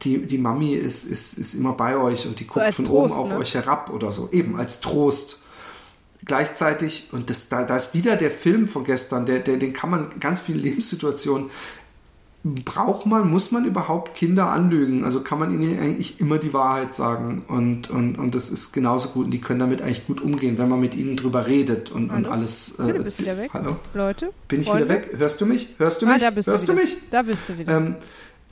[0.03, 3.13] die, die Mami ist, ist, ist immer bei euch und die guckt als von Trost,
[3.13, 3.37] oben auf ne?
[3.37, 4.29] euch herab oder so.
[4.31, 5.39] Eben als Trost
[6.25, 9.89] gleichzeitig, und das, da, da ist wieder der Film von gestern, der, der, den kann
[9.89, 11.49] man ganz vielen Lebenssituationen,
[12.43, 15.03] braucht man, muss man überhaupt Kinder anlügen?
[15.05, 19.09] Also kann man ihnen eigentlich immer die Wahrheit sagen und, und, und das ist genauso
[19.09, 22.09] gut und die können damit eigentlich gut umgehen, wenn man mit ihnen drüber redet und,
[22.09, 22.31] und Hallo?
[22.31, 22.79] alles.
[22.79, 23.51] äh, Philipp, bist du wieder weg?
[23.53, 23.75] Hallo?
[23.93, 24.31] Leute?
[24.49, 24.85] Bin ich Freunde?
[24.85, 25.11] wieder weg?
[25.17, 25.69] Hörst du mich?
[25.77, 26.21] Hörst du Ah, mich?
[26.21, 26.97] da bist Hörst du du mich?
[27.11, 27.77] Da bist du wieder.
[27.77, 27.95] Ähm,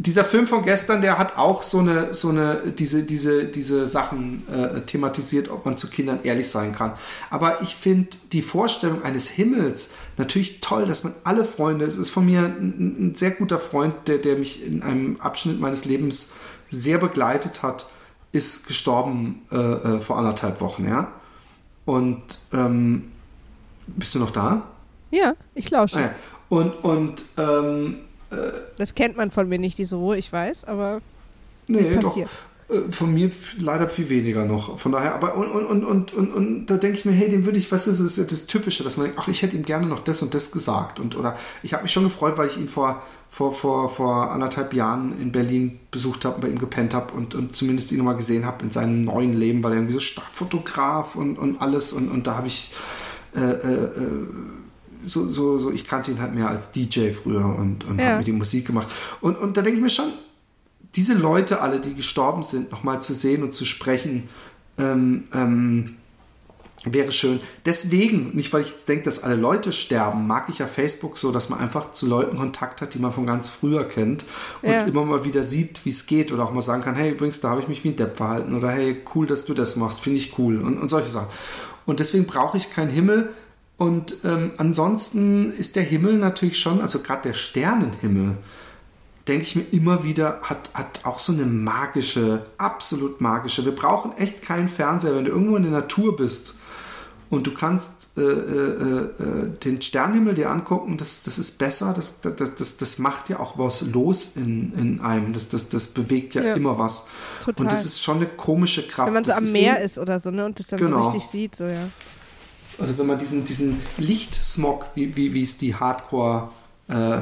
[0.04, 4.44] dieser Film von gestern, der hat auch so eine, so eine, diese, diese, diese Sachen
[4.52, 6.94] äh, thematisiert, ob man zu Kindern ehrlich sein kann.
[7.30, 12.10] Aber ich finde die Vorstellung eines Himmels natürlich toll, dass man alle Freunde, es ist
[12.10, 16.32] von mir ein, ein sehr guter Freund, der, der mich in einem Abschnitt meines Lebens
[16.68, 17.86] sehr begleitet hat,
[18.32, 21.12] ist gestorben äh, äh, vor anderthalb Wochen, ja.
[21.86, 23.12] Und ähm,
[23.88, 24.64] bist du noch da?
[25.12, 25.98] ja, ich lausche.
[25.98, 26.16] Ah, ja.
[26.50, 27.98] Und, und ähm,
[28.78, 31.02] Das kennt man von mir nicht, diese Ruhe, ich weiß, aber
[31.68, 32.10] Nee, doch.
[32.10, 32.30] passiert.
[32.70, 33.30] Äh, Von mir
[33.60, 34.78] leider viel weniger noch.
[34.80, 37.60] Von daher, aber und, und, und, und, und, da denke ich mir, hey, dem würde
[37.60, 40.00] ich, was ist das, das Typische, dass man denkt, ach, ich hätte ihm gerne noch
[40.00, 41.00] das und das gesagt.
[41.00, 44.74] Und oder ich habe mich schon gefreut, weil ich ihn vor, vor, vor, vor anderthalb
[44.74, 48.46] Jahren in Berlin besucht habe, bei ihm gepennt habe und, und zumindest ihn nochmal gesehen
[48.46, 52.28] habe in seinem neuen Leben, weil er irgendwie so Starfotograf und, und alles und, und
[52.28, 52.74] da habe ich
[53.36, 54.28] äh, äh, äh,
[55.04, 58.08] so, so, so, ich kannte ihn halt mehr als DJ früher und, und Ja.
[58.08, 58.88] habe mit ihm Musik gemacht.
[59.22, 60.12] Und, und da denke ich mir schon,
[60.96, 64.30] diese Leute alle, die gestorben sind, nochmal zu sehen und zu sprechen,
[64.78, 65.96] ähm, ähm,
[66.84, 67.40] wäre schön.
[67.66, 71.32] Deswegen, nicht weil ich jetzt denke, dass alle Leute sterben, mag ich ja Facebook so,
[71.32, 74.26] dass man einfach zu Leuten Kontakt hat, die man von ganz früher kennt
[74.64, 74.82] und Ja.
[74.82, 77.52] immer mal wieder sieht, wie es geht oder auch mal sagen kann, hey, übrigens, da
[77.52, 80.18] habe ich mich wie ein Depp verhalten oder hey, cool, dass du das machst, finde
[80.18, 81.28] ich cool und, und solche Sachen.
[81.86, 83.30] Und deswegen brauche ich keinen Himmel
[83.82, 88.38] und ähm, ansonsten ist der Himmel natürlich schon, also gerade der Sternenhimmel,
[89.28, 93.66] denke ich mir immer wieder, hat, hat auch so eine magische, absolut magische.
[93.66, 96.54] Wir brauchen echt keinen Fernseher, wenn du irgendwo in der Natur bist
[97.32, 102.22] und du kannst äh, äh, äh, den Sternenhimmel dir angucken, das, das ist besser, das,
[102.22, 106.36] das, das, das macht ja auch was los in, in einem, das, das, das bewegt
[106.36, 106.54] ja, Ja.
[106.54, 107.06] immer was.
[107.44, 107.64] Total.
[107.66, 109.08] Und das ist schon eine komische Kraft.
[109.08, 110.46] Wenn man so Das am Meer eben- ist oder so, ne?
[110.46, 111.04] Und das dann Genau.
[111.06, 111.88] so richtig sieht, so ja.
[112.82, 116.50] Also wenn man diesen, diesen Lichtsmog, wie, wie, wie es die Hardcore
[116.90, 117.20] äh,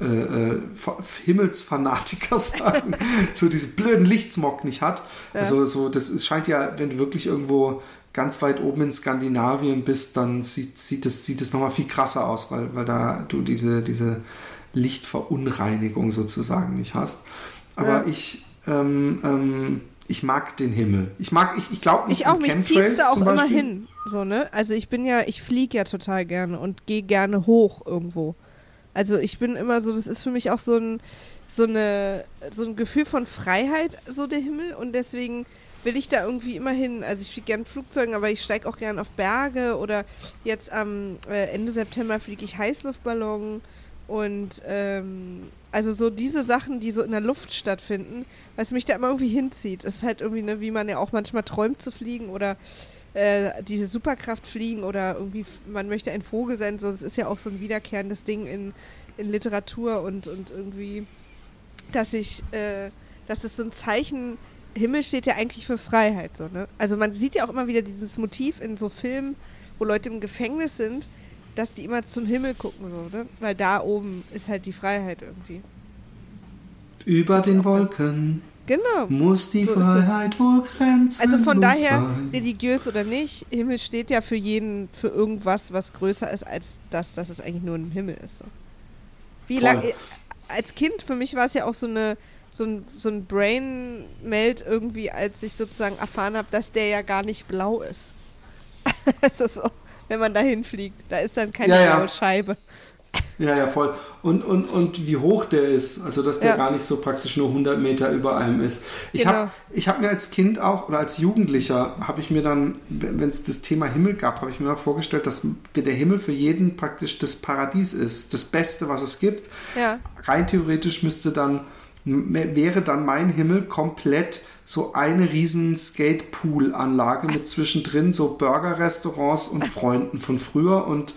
[0.00, 2.94] äh, äh, Fa- Himmelsfanatiker sagen,
[3.34, 5.02] so diesen blöden Lichtsmog nicht hat.
[5.34, 7.82] Also so, das ist, scheint ja, wenn du wirklich irgendwo
[8.12, 12.28] ganz weit oben in Skandinavien bist, dann sieht, sieht es sieht es nochmal viel krasser
[12.28, 14.20] aus, weil, weil da du diese, diese
[14.72, 17.22] Lichtverunreinigung sozusagen nicht hast.
[17.76, 18.04] Aber Ja.
[18.06, 21.10] ich, ähm, ähm, ich mag den Himmel.
[21.18, 23.56] Ich mag, ich, ich glaube nicht Ich auch, mich zieht's da auch immer Beispiel.
[23.56, 23.88] hin.
[24.06, 24.52] So, ne?
[24.52, 28.34] Also ich bin ja, ich fliege ja total gerne und gehe gerne hoch irgendwo.
[28.92, 31.00] Also ich bin immer so, das ist für mich auch so ein,
[31.48, 34.74] so eine, so ein Gefühl von Freiheit, so der Himmel.
[34.74, 35.46] Und deswegen
[35.84, 37.02] will ich da irgendwie immer hin.
[37.02, 40.04] Also ich fliege gerne Flugzeugen, aber ich steige auch gerne auf Berge oder
[40.44, 43.62] jetzt am äh, Ende September fliege ich Heißluftballon
[44.06, 45.44] und ähm,
[45.74, 49.28] also so diese Sachen, die so in der Luft stattfinden, was mich da immer irgendwie
[49.28, 49.84] hinzieht.
[49.84, 52.56] Es ist halt irgendwie, ne, wie man ja auch manchmal träumt zu fliegen oder
[53.12, 56.78] äh, diese Superkraft fliegen oder irgendwie, man möchte ein Vogel sein.
[56.78, 58.72] So, das ist ja auch so ein wiederkehrendes Ding in,
[59.16, 61.08] in Literatur und, und irgendwie,
[61.90, 62.90] dass ich, äh,
[63.26, 64.38] dass es so ein Zeichen,
[64.76, 66.36] Himmel steht ja eigentlich für Freiheit.
[66.36, 66.68] So, ne?
[66.78, 69.34] Also man sieht ja auch immer wieder dieses Motiv in so Filmen,
[69.80, 71.08] wo Leute im Gefängnis sind,
[71.54, 73.26] dass die immer zum Himmel gucken, so, ne?
[73.40, 75.62] Weil da oben ist halt die Freiheit irgendwie.
[77.04, 78.42] Über den Wolken.
[78.66, 79.06] Genau.
[79.08, 81.20] Muss die so Freiheit wohl grenzen.
[81.20, 82.30] Also von daher, sein.
[82.32, 87.12] religiös oder nicht, Himmel steht ja für jeden, für irgendwas, was größer ist als das,
[87.12, 88.38] dass es eigentlich nur ein Himmel ist.
[88.38, 88.44] So.
[89.48, 89.92] Wie lange,
[90.48, 92.16] als Kind, für mich war es ja auch so eine,
[92.52, 97.22] so ein, so ein Brain-Meld irgendwie, als ich sozusagen erfahren habe, dass der ja gar
[97.22, 98.00] nicht blau ist.
[99.38, 99.70] ist so,
[100.08, 101.00] wenn man dahin fliegt.
[101.08, 102.08] Da ist dann keine ja, blaue ja.
[102.08, 102.56] Scheibe.
[103.38, 103.94] Ja, ja, voll.
[104.22, 106.56] Und, und, und wie hoch der ist, also dass der ja.
[106.56, 108.84] gar nicht so praktisch nur 100 Meter über einem ist.
[109.12, 109.32] Ich genau.
[109.32, 113.44] habe hab mir als Kind auch oder als Jugendlicher, habe ich mir dann, wenn es
[113.44, 115.42] das Thema Himmel gab, habe ich mir mal vorgestellt, dass
[115.74, 119.50] der Himmel für jeden praktisch das Paradies ist, das Beste, was es gibt.
[119.76, 119.98] Ja.
[120.22, 121.60] Rein theoretisch müsste dann,
[122.04, 130.18] wäre dann mein Himmel komplett so eine riesen Skatepool-Anlage mit zwischendrin so Burger-Restaurants und Freunden
[130.18, 131.14] von früher und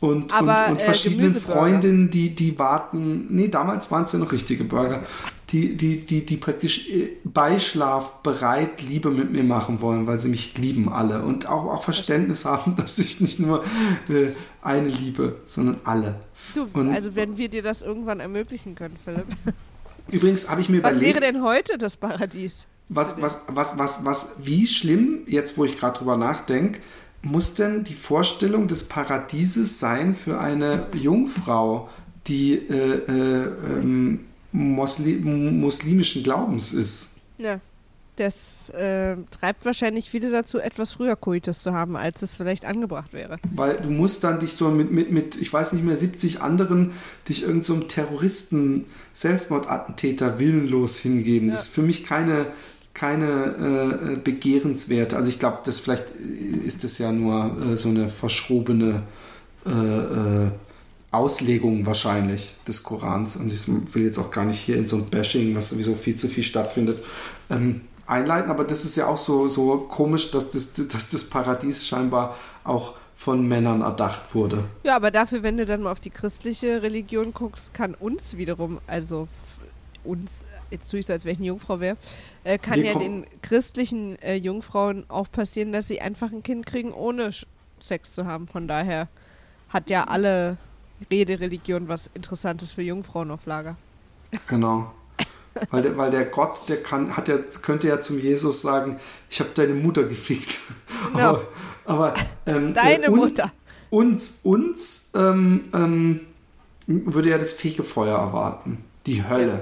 [0.00, 4.18] und, Aber, und, und äh, verschiedenen Freundinnen, die, die warten, nee, damals waren es ja
[4.18, 5.02] noch richtige Burger,
[5.50, 10.30] die, die, die, die praktisch äh, Beischlaf bereit Liebe mit mir machen wollen, weil sie
[10.30, 13.62] mich lieben alle und auch, auch Verständnis haben, dass ich nicht nur
[14.08, 14.28] äh,
[14.62, 16.14] eine liebe, sondern alle.
[16.54, 19.26] Du, und, also wenn wir dir das irgendwann ermöglichen können, Philipp.
[20.12, 21.16] Übrigens habe ich mir was überlegt.
[21.16, 22.66] Was wäre denn heute das Paradies?
[22.88, 26.80] Was, was, was, was, was, wie schlimm, jetzt wo ich gerade drüber nachdenke,
[27.22, 31.88] muss denn die Vorstellung des Paradieses sein für eine Jungfrau,
[32.26, 37.18] die äh, äh, ähm, Muslim, muslimischen Glaubens ist?
[37.38, 37.60] Ja.
[38.20, 43.14] Das äh, treibt wahrscheinlich viele dazu, etwas früher Koitus zu haben, als es vielleicht angebracht
[43.14, 43.38] wäre.
[43.54, 46.92] Weil du musst dann dich so mit, mit, mit ich weiß nicht mehr, 70 anderen,
[47.26, 51.48] dich irgendeinem so Terroristen, Selbstmordattentäter willenlos hingeben.
[51.48, 51.54] Ja.
[51.54, 52.48] Das ist für mich keine
[52.92, 55.16] keine äh, begehrenswerte.
[55.16, 59.02] Also ich glaube, das vielleicht ist es ja nur äh, so eine verschrobene
[59.64, 60.50] äh, äh,
[61.10, 63.36] Auslegung wahrscheinlich des Korans.
[63.36, 66.16] Und ich will jetzt auch gar nicht hier in so ein Bashing, was sowieso viel
[66.16, 67.02] zu viel stattfindet,
[67.48, 67.80] ähm,
[68.10, 68.50] einleiten.
[68.50, 72.94] Aber das ist ja auch so, so komisch, dass das, dass das Paradies scheinbar auch
[73.14, 74.64] von Männern erdacht wurde.
[74.82, 78.80] Ja, aber dafür, wenn du dann mal auf die christliche Religion guckst, kann uns wiederum,
[78.86, 79.28] also
[80.04, 81.96] uns, jetzt tue ich so, als wenn ich eine Jungfrau wäre,
[82.44, 86.64] äh, kann Wir ja den christlichen äh, Jungfrauen auch passieren, dass sie einfach ein Kind
[86.64, 87.30] kriegen, ohne
[87.80, 88.48] Sex zu haben.
[88.48, 89.08] Von daher
[89.68, 90.56] hat ja alle
[91.10, 93.76] Rede-Religion was Interessantes für Jungfrauen auf Lager.
[94.48, 94.92] Genau.
[95.70, 98.98] Weil, der, weil der Gott, der kann, hat ja, könnte ja zum Jesus sagen,
[99.28, 100.60] ich habe deine Mutter gefickt.
[101.12, 101.18] No.
[101.18, 101.42] aber,
[101.84, 102.14] aber
[102.46, 103.52] ähm, deine äh, un, Mutter.
[103.90, 106.20] Uns, uns ähm, ähm,
[106.86, 108.84] würde ja das Fegefeuer erwarten.
[109.06, 109.52] Die Hölle.
[109.52, 109.60] Ja.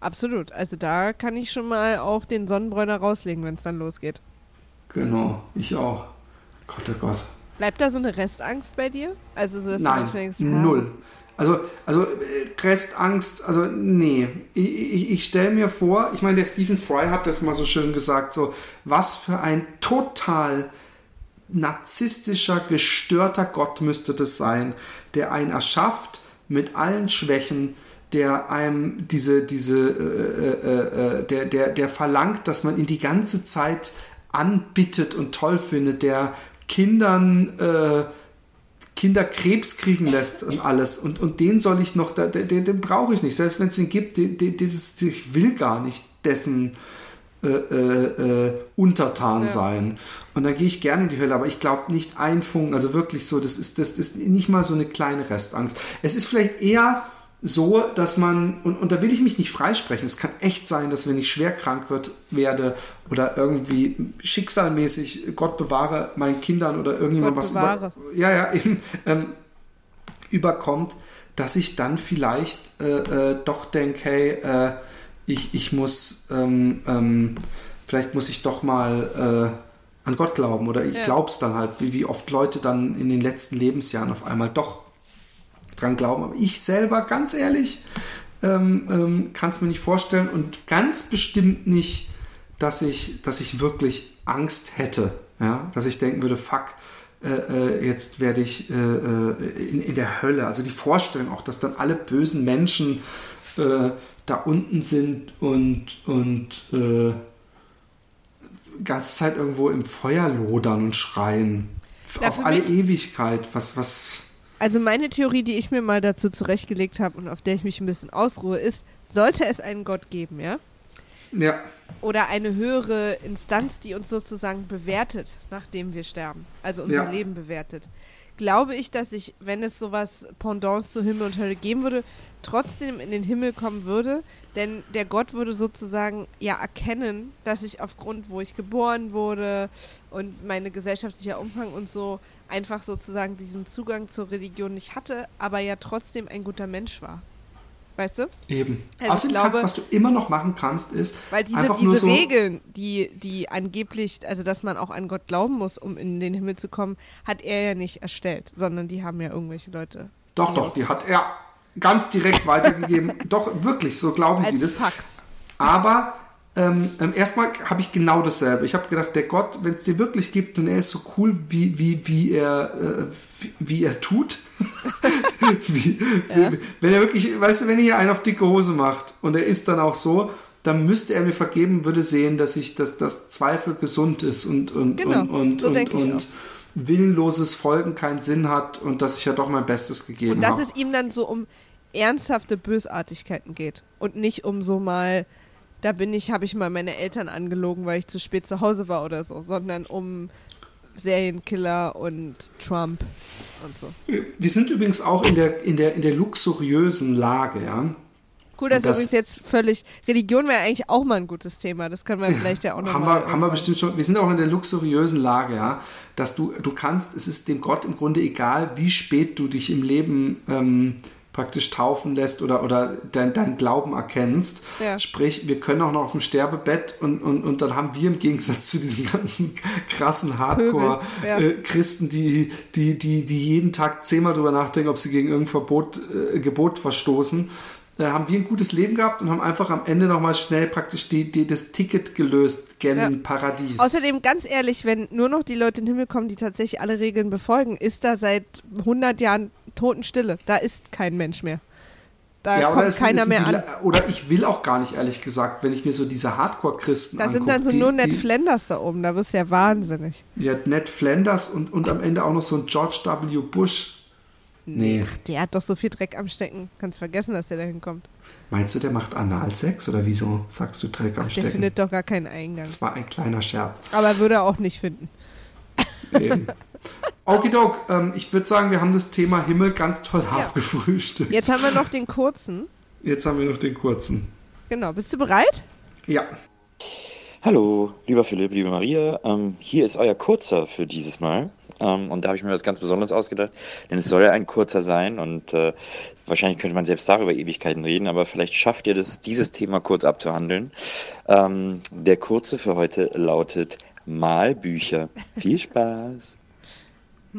[0.00, 0.52] Absolut.
[0.52, 4.20] Also da kann ich schon mal auch den Sonnenbräuner rauslegen, wenn es dann losgeht.
[4.90, 6.06] Genau, ich auch.
[6.66, 7.24] Gott, oh Gott.
[7.58, 9.16] Bleibt da so eine Restangst bei dir?
[9.34, 10.92] Also so, dass Nein, du denkst, null.
[11.36, 12.06] Also, also äh,
[12.60, 14.28] Restangst, also nee.
[14.54, 17.64] Ich, ich, ich stelle mir vor, ich meine, der Stephen Fry hat das mal so
[17.64, 20.70] schön gesagt, so was für ein total
[21.48, 24.74] narzisstischer, gestörter Gott müsste das sein,
[25.14, 27.74] der einen erschafft mit allen Schwächen,
[28.12, 32.98] der einem diese, diese, äh, äh, äh, der, der, der verlangt, dass man ihn die
[32.98, 33.92] ganze Zeit
[34.32, 36.34] anbittet und toll findet, der
[36.68, 38.04] Kindern äh,
[38.96, 40.98] Kinder Krebs kriegen lässt und alles.
[40.98, 43.36] Und, und den soll ich noch, den, den, den brauche ich nicht.
[43.36, 46.72] Selbst wenn es ihn gibt, den, den, den, ich will gar nicht dessen
[47.42, 49.48] äh, äh, äh, untertan ja.
[49.50, 49.98] sein.
[50.34, 52.94] Und dann gehe ich gerne in die Hölle, aber ich glaube nicht ein Funken, also
[52.94, 55.78] wirklich so, das ist, das ist nicht mal so eine kleine Restangst.
[56.02, 57.04] Es ist vielleicht eher
[57.42, 60.90] so, dass man, und, und da will ich mich nicht freisprechen, es kann echt sein,
[60.90, 62.76] dass wenn ich schwer krank wird, werde
[63.10, 69.34] oder irgendwie schicksalmäßig, Gott bewahre meinen Kindern oder irgendjemand was über, ja, ja, eben, ähm,
[70.30, 70.96] überkommt,
[71.36, 74.72] dass ich dann vielleicht äh, äh, doch denke, hey, äh,
[75.26, 77.36] ich, ich muss, ähm, ähm,
[77.86, 80.68] vielleicht muss ich doch mal äh, an Gott glauben.
[80.68, 81.04] Oder ich ja.
[81.04, 84.48] glaube es dann halt, wie, wie oft Leute dann in den letzten Lebensjahren auf einmal
[84.48, 84.85] doch
[85.76, 86.24] dran glauben.
[86.24, 87.82] Aber ich selber, ganz ehrlich,
[88.42, 92.10] ähm, ähm, kann es mir nicht vorstellen und ganz bestimmt nicht,
[92.58, 95.12] dass ich, dass ich wirklich Angst hätte.
[95.40, 95.70] Ja?
[95.74, 96.74] Dass ich denken würde, fuck,
[97.22, 100.46] äh, äh, jetzt werde ich äh, äh, in, in der Hölle.
[100.46, 103.02] Also die Vorstellung auch, dass dann alle bösen Menschen
[103.56, 103.90] äh,
[104.26, 107.14] da unten sind und, und äh,
[108.84, 111.68] ganze Zeit irgendwo im Feuer lodern und schreien.
[112.20, 113.48] Na, auf alle Ewigkeit.
[113.52, 114.20] Was, was.
[114.58, 117.80] Also meine Theorie, die ich mir mal dazu zurechtgelegt habe und auf der ich mich
[117.80, 120.58] ein bisschen ausruhe, ist, sollte es einen Gott geben, ja?
[121.32, 121.60] Ja,
[122.02, 126.46] Oder eine höhere Instanz, die uns sozusagen bewertet, nachdem wir sterben.
[126.62, 127.10] Also unser Ja.
[127.10, 127.82] Leben bewertet.
[128.36, 132.04] Glaube ich, dass ich, wenn es sowas Pendants zu Himmel und Hölle geben würde,
[132.42, 134.22] trotzdem in den Himmel kommen würde.
[134.54, 139.68] Denn der Gott würde sozusagen ja erkennen, dass ich aufgrund, wo ich geboren wurde
[140.10, 145.58] und meine gesellschaftlicher Umfang und so einfach sozusagen diesen Zugang zur Religion nicht hatte, aber
[145.60, 147.22] ja trotzdem ein guter Mensch war.
[147.98, 148.28] Weißt du?
[148.48, 148.82] eben.
[149.00, 151.86] Also Außerdem glaube- kannst, was du immer noch machen kannst, ist Weil diese, einfach diese
[151.88, 152.06] nur so.
[152.08, 156.34] Regeln, die, die angeblich, also dass man auch an Gott glauben muss, um in den
[156.34, 160.10] Himmel zu kommen, hat er ja nicht erstellt, sondern die haben ja irgendwelche Leute.
[160.34, 161.24] Doch, doch, die hat er
[161.80, 163.14] ganz direkt weitergegeben.
[163.30, 164.72] doch, wirklich, so glauben die Als das.
[164.74, 164.94] Fax.
[165.56, 166.12] Aber
[166.56, 168.64] ähm, ähm, erstmal habe ich genau dasselbe.
[168.64, 171.36] Ich habe gedacht, der Gott, wenn es dir wirklich gibt und er ist so cool,
[171.48, 173.04] wie, wie, wie, er, äh,
[173.40, 174.38] wie, wie er tut.
[175.66, 179.36] wie, wie, wenn er wirklich, weißt du, wenn hier einen auf dicke Hose macht und
[179.36, 180.30] er ist dann auch so,
[180.62, 184.72] dann müsste er mir vergeben, würde sehen, dass ich, dass das Zweifel gesund ist und,
[184.72, 186.26] und, Genau, und, und, so und, und
[186.74, 190.52] willenloses Folgen keinen Sinn hat und dass ich ja doch mein Bestes gegeben Und dass
[190.52, 190.62] habe.
[190.62, 191.46] es ihm dann so um
[191.92, 195.26] ernsthafte Bösartigkeiten geht und nicht um so mal,
[195.82, 198.88] da bin ich, habe ich mal meine Eltern angelogen, weil ich zu spät zu Hause
[198.88, 200.30] war oder so, sondern um
[200.96, 203.00] Serienkiller und Trump
[203.64, 203.88] und so.
[204.06, 207.94] Wir sind übrigens auch in der, in der, in der luxuriösen Lage, ja.
[208.58, 212.06] Cool, dass das- übrigens jetzt völlig, Religion wäre eigentlich auch mal ein gutes Thema, das
[212.06, 214.16] können wir vielleicht ja auch noch haben mal wir, haben wir bestimmt schon, wir sind
[214.16, 215.82] auch in der luxuriösen Lage, ja,
[216.16, 219.68] dass du, du kannst, es ist dem Gott im Grunde egal, wie spät du dich
[219.68, 220.96] im Leben ähm,
[221.36, 224.64] praktisch taufen lässt oder, oder dein, dein Glauben erkennst.
[224.80, 224.98] Ja.
[224.98, 228.18] Sprich, wir können auch noch auf dem Sterbebett und, und, und dann haben wir im
[228.18, 229.54] Gegensatz zu diesen ganzen
[229.90, 230.98] krassen Pöbel, ja.
[231.36, 236.00] Hardcore-Christen, die, die, die, die jeden Tag zehnmal drüber nachdenken, ob sie gegen irgendein Verbot,
[236.32, 237.50] äh, Gebot verstoßen,
[237.98, 241.08] äh, haben wir ein gutes Leben gehabt und haben einfach am Ende nochmal schnell praktisch
[241.10, 243.10] die, die, das Ticket gelöst, gen Ja.
[243.22, 243.78] Paradies.
[243.78, 246.98] Außerdem, ganz ehrlich, wenn nur noch die Leute in den Himmel kommen, die tatsächlich alle
[246.98, 248.46] Regeln befolgen, ist da seit
[248.78, 250.38] 100 Jahren Totenstille.
[250.46, 251.60] Da ist kein Mensch mehr.
[252.42, 253.62] Da ja, kommt es, keiner es mehr die, an.
[253.82, 257.24] oder ich will auch gar nicht, ehrlich gesagt, wenn ich mir so diese Hardcore-Christen Da
[257.24, 257.38] angucke.
[257.38, 260.24] sind dann so die, nur Ned die, Flanders da oben, da wirst du ja wahnsinnig.
[260.36, 263.38] Ja, Ned Flanders und, und am Ende auch noch so ein George W.
[263.38, 263.94] Bush.
[264.64, 265.04] Nee.
[265.04, 266.70] Ach, der hat doch so viel Dreck am Stecken.
[266.78, 268.08] Kannst vergessen, dass der da hinkommt.
[268.50, 271.50] Meinst du, der macht Analsex oder wieso sagst du Dreck am Der Stecken?
[271.52, 272.64] findet doch gar keinen Eingang.
[272.64, 273.80] Das war ein kleiner Scherz.
[273.92, 275.08] Aber würde er auch nicht finden.
[276.12, 276.46] Eben.
[277.24, 280.44] Okidok, ähm, ich würde sagen, wir haben das Thema Himmel ganz toll Ja.
[280.44, 281.32] abgefrühstückt.
[281.32, 282.68] Jetzt haben wir noch den kurzen.
[283.02, 284.28] Jetzt haben wir noch den kurzen.
[284.68, 285.62] Genau, bist du bereit?
[286.06, 286.24] Ja.
[287.42, 289.20] Hallo, lieber Philipp, liebe Maria.
[289.24, 291.50] Ähm, hier ist euer Kurzer für dieses Mal.
[291.78, 293.52] Ähm, und da habe ich mir was ganz Besonderes ausgedacht,
[293.90, 295.72] denn es soll ja ein kurzer sein und äh,
[296.26, 300.04] wahrscheinlich könnte man selbst darüber Ewigkeiten reden, aber vielleicht schafft ihr das, dieses Thema kurz
[300.04, 300.70] abzuhandeln.
[301.28, 305.08] Ähm, der Kurze für heute lautet Malbücher.
[305.38, 306.38] Viel Spaß!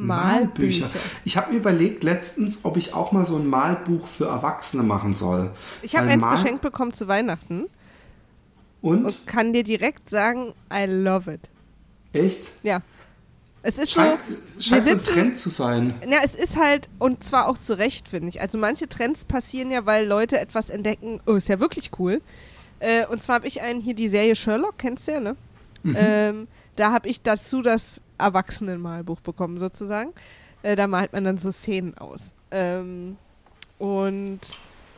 [0.05, 0.89] Malbücher.
[1.25, 5.13] Ich habe mir überlegt letztens, ob ich auch mal so ein Malbuch für Erwachsene machen
[5.13, 5.51] soll.
[5.81, 7.65] Ich habe eins Mal- geschenkt bekommen zu Weihnachten
[8.81, 9.05] Und?
[9.05, 11.41] und kann dir direkt sagen, I love it.
[12.13, 12.49] Echt?
[12.63, 12.81] Ja.
[13.63, 14.19] Es ist so, Scheint,
[14.59, 15.93] scheint so ein sitzen, Trend zu sein.
[16.07, 18.39] Ja, es ist halt, und zwar auch zu Recht, finde ich.
[18.39, 22.21] Also manche Trends passieren ja, weil Leute etwas entdecken, oh, ist ja wirklich cool.
[22.79, 25.35] Äh, und zwar habe ich einen hier, die Serie Sherlock, kennst du ja, ne?
[25.83, 30.13] Ähm, da habe ich dazu das Erwachsenenmalbuch bekommen, sozusagen.
[30.63, 32.33] Äh, da malt man dann so Szenen aus.
[32.51, 33.17] Ähm,
[33.77, 34.39] und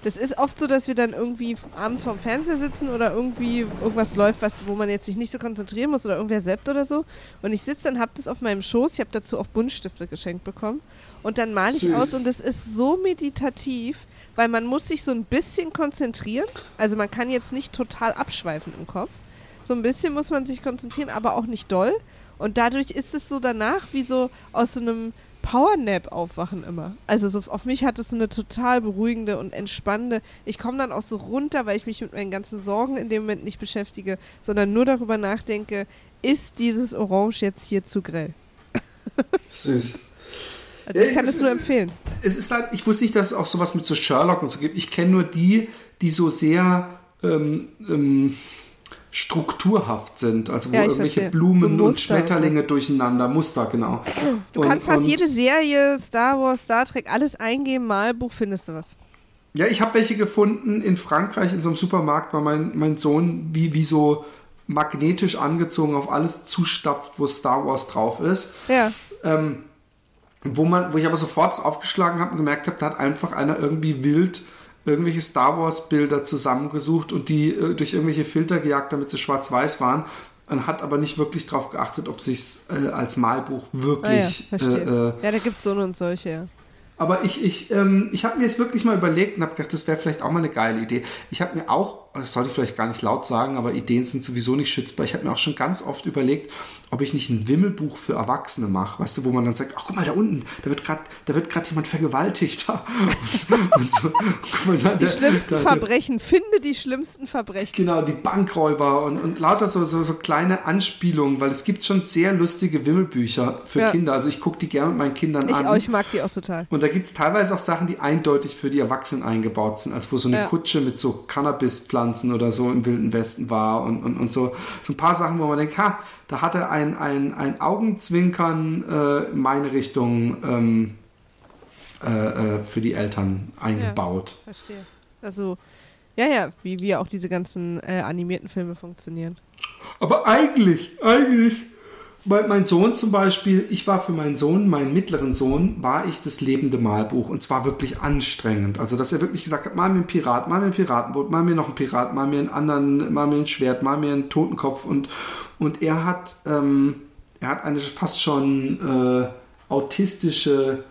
[0.03, 4.15] das ist oft so, dass wir dann irgendwie abends vorm Fernseher sitzen oder irgendwie irgendwas
[4.15, 7.03] läuft, was, wo man jetzt sich nicht so konzentrieren muss oder irgendwer seppt oder so.
[7.41, 10.45] Und ich sitze dann, hab das auf meinem Schoß, ich habe dazu auch Buntstifte geschenkt
[10.45, 10.79] bekommen.
[11.21, 11.93] Und dann male ich Süß.
[11.95, 14.07] aus und es ist so meditativ,
[14.37, 16.47] weil man muss sich so ein bisschen konzentrieren.
[16.77, 19.09] Also man kann jetzt nicht total abschweifen im Kopf.
[19.65, 21.93] So ein bisschen muss man sich konzentrieren, aber auch nicht doll.
[22.39, 26.95] Und dadurch ist es so danach wie so aus so einem Powernap aufwachen immer.
[27.07, 30.21] Also so auf mich hat es so eine total beruhigende und entspannende.
[30.45, 33.23] Ich komme dann auch so runter, weil ich mich mit meinen ganzen Sorgen in dem
[33.23, 35.87] Moment nicht beschäftige, sondern nur darüber nachdenke,
[36.21, 38.33] ist dieses Orange jetzt hier zu grell?
[39.49, 39.99] Süß.
[40.85, 41.91] Also ich kann es es nur empfehlen.
[42.23, 44.59] es ist halt, ich wusste nicht, dass es auch sowas mit so Sherlock und so
[44.59, 44.77] gibt.
[44.77, 45.69] Ich kenne nur die,
[46.01, 48.35] die so sehr ähm, ähm,
[49.11, 50.49] strukturhaft sind.
[50.49, 51.31] Also wo Ja, irgendwelche verstehe.
[51.31, 54.03] Blumen So und Schmetterlinge durcheinander, Muster, genau.
[54.53, 58.95] Du kannst fast jede Serie, Star Wars, Star Trek, alles eingeben, Malbuch, findest du was.
[59.53, 63.49] Ja, ich habe welche gefunden in Frankreich in so einem Supermarkt, weil mein, mein Sohn
[63.51, 64.25] wie, wie so
[64.67, 68.51] magnetisch angezogen auf alles zustapft, wo Star Wars drauf ist.
[68.67, 68.91] Ja.
[69.23, 69.63] Ähm,
[70.43, 73.57] wo, man, wo ich aber sofort aufgeschlagen habe und gemerkt habe, da hat einfach einer
[73.57, 74.43] irgendwie wild
[74.85, 79.81] irgendwelche Star Wars Bilder zusammengesucht und die äh, durch irgendwelche Filter gejagt, damit sie schwarz-weiß
[79.81, 80.05] waren
[80.47, 83.65] und hat aber nicht wirklich darauf geachtet, ob sich äh, als Malbuch
[84.01, 84.77] Ah ja, wirklich verstehe.
[84.77, 86.47] äh, äh, ja, da gibt es so und solche, ja.
[86.97, 89.87] aber ich, ich, ähm, ich habe mir es wirklich mal überlegt und habe gedacht, das
[89.87, 91.03] wäre vielleicht auch mal eine geile Idee.
[91.29, 94.23] Ich habe mir auch, das sollte ich vielleicht gar nicht laut sagen, aber Ideen sind
[94.23, 95.05] sowieso nicht schützbar.
[95.05, 96.51] Ich habe mir auch schon ganz oft überlegt,
[96.91, 99.83] ob ich nicht ein Wimmelbuch für Erwachsene mache, weißt du, wo man dann sagt, ach
[99.87, 102.65] guck mal da unten, da wird gerade, da wird gerade jemand vergewaltigt
[103.49, 104.11] und, und so.
[104.65, 107.73] Mal, da, Die da- schlimmsten da- Verbrechen, finde die schlimmsten Verbrechen.
[107.75, 112.01] Genau, die Bankräuber und, und lauter so, so, so kleine Anspielungen, weil es gibt schon
[112.01, 113.91] sehr lustige Wimmelbücher für Ja.
[113.91, 114.13] Kinder.
[114.13, 115.67] Also ich gucke die gerne mit meinen Kindern Ich an.
[115.67, 116.65] auch, ich mag die auch total.
[116.69, 120.11] Und da gibt es teilweise auch Sachen, die eindeutig für die Erwachsenen eingebaut sind, als
[120.11, 120.45] wo so eine Ja.
[120.47, 124.55] Kutsche mit so Cannabispflanzen oder so im Wilden Westen war und, und, und so.
[124.81, 125.99] So ein paar Sachen, wo man denkt, ha,
[126.29, 130.95] da hatte ein, ein, ein Augenzwinkern äh, in meine Richtung ähm,
[132.05, 134.37] äh, äh, für die Eltern eingebaut.
[134.43, 134.85] Verstehe.
[135.23, 135.57] Also,
[136.15, 139.37] ja, ja, wie, wie auch diese ganzen äh, animierten Filme funktionieren.
[139.99, 141.65] Aber eigentlich, eigentlich,
[142.25, 146.41] mein Sohn zum Beispiel, ich war für meinen Sohn, meinen mittleren Sohn, war ich das
[146.41, 148.79] lebende Malbuch und zwar wirklich anstrengend.
[148.79, 151.43] Also, dass er wirklich gesagt hat, mal mir ein Pirat, mal mir ein Piratenboot, mal
[151.43, 154.29] mir noch ein Pirat, mal mir einen anderen, mal mir ein Schwert, mal mir einen
[154.29, 155.07] Totenkopf und,
[155.59, 156.95] und er hat, ähm,
[157.39, 159.29] er hat eine fast schon äh,
[159.69, 160.83] autistische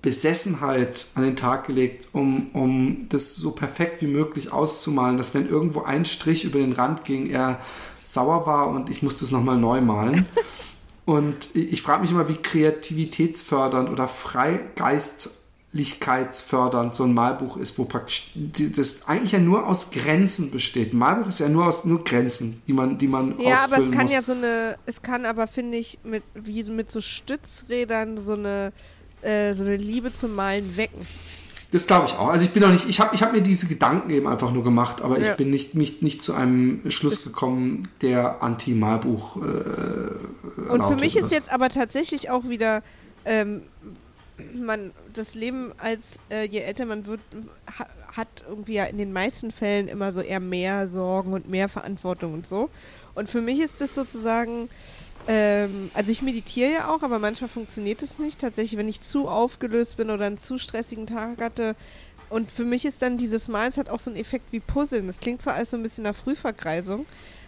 [0.00, 5.48] Besessenheit an den Tag gelegt, um, um das so perfekt wie möglich auszumalen, dass wenn
[5.48, 7.58] irgendwo ein Strich über den Rand ging, er
[8.04, 10.26] sauer war und ich musste es nochmal neu malen.
[11.08, 14.06] Und ich frage mich immer, wie kreativitätsfördernd oder
[15.72, 20.92] freigeistlichkeitsfördernd so ein Malbuch ist, wo praktisch das eigentlich ja nur aus Grenzen besteht.
[20.92, 23.90] Ein Malbuch ist ja nur aus nur Grenzen, die man, die man Ja, aber es
[23.90, 24.12] kann muss.
[24.12, 28.34] ja so eine, es kann aber, finde ich, mit, wie so- mit so Stützrädern so
[28.34, 28.72] eine,
[29.22, 31.00] äh, so eine Liebe zum Malen wecken.
[31.70, 32.28] Das glaube ich auch.
[32.28, 34.64] Also ich bin auch nicht, ich habe ich hab mir diese Gedanken eben einfach nur
[34.64, 35.30] gemacht, aber Ja.
[35.32, 41.16] ich bin nicht, nicht, nicht zu einem Schluss gekommen, der Anti-Malbuch äh, Und für mich
[41.16, 42.82] ist jetzt aber tatsächlich auch wieder,
[43.26, 43.62] ähm,
[44.54, 47.20] man, das Leben als, äh, je älter man wird,
[47.78, 51.68] ha, hat irgendwie ja in den meisten Fällen immer so eher mehr Sorgen und mehr
[51.68, 52.70] Verantwortung und so.
[53.14, 54.68] Und für mich ist das sozusagen,
[55.28, 58.40] ähm, also ich meditiere ja auch, aber manchmal funktioniert es nicht.
[58.40, 61.76] Tatsächlich, wenn ich zu aufgelöst bin oder einen zu stressigen Tag hatte.
[62.30, 65.06] Und für mich ist dann dieses Malen, es hat auch so einen Effekt wie Puzzeln.
[65.06, 67.04] Das klingt zwar alles so ein bisschen nach Frühverkreisung,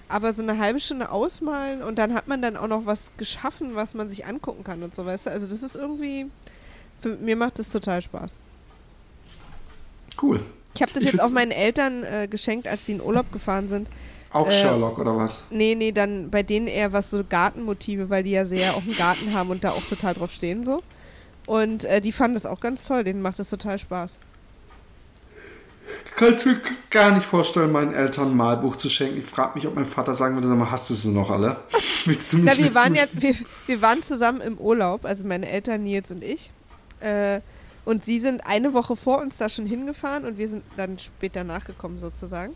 [0.08, 3.74] aber so eine halbe Stunde ausmalen und dann hat man dann auch noch was geschaffen,
[3.74, 5.30] was man sich angucken kann und so, weißt du?
[5.30, 6.26] Also das ist irgendwie,
[7.00, 8.32] für, mir macht das total Spaß.
[10.20, 10.40] Cool.
[10.74, 13.68] Ich habe das Ich jetzt auch meinen Eltern äh, geschenkt, als sie in Urlaub gefahren
[13.68, 13.88] sind.
[14.32, 15.42] Auch Äh, Sherlock oder was?
[15.50, 18.96] Nee, nee, dann bei denen eher was so Gartenmotive, weil die ja sehr auch einen
[18.96, 20.82] Garten haben und da auch total drauf stehen so.
[21.46, 24.12] Und äh, die fanden das auch ganz toll, denen macht das total Spaß.
[26.16, 26.60] Kannst du mir
[26.90, 29.18] gar nicht vorstellen, meinen Eltern ein Malbuch zu schenken.
[29.18, 31.56] Ich frage mich, ob mein Vater sagen würde, sag mal, hast du sie noch alle?
[32.04, 33.34] Willst du mich Na, wir waren ja, wir,
[33.66, 36.52] wir waren zusammen im Urlaub, also meine Eltern, Nils und ich.
[37.00, 37.40] Äh,
[37.84, 41.42] und sie sind eine Woche vor uns da schon hingefahren und wir sind dann später
[41.42, 42.54] nachgekommen sozusagen.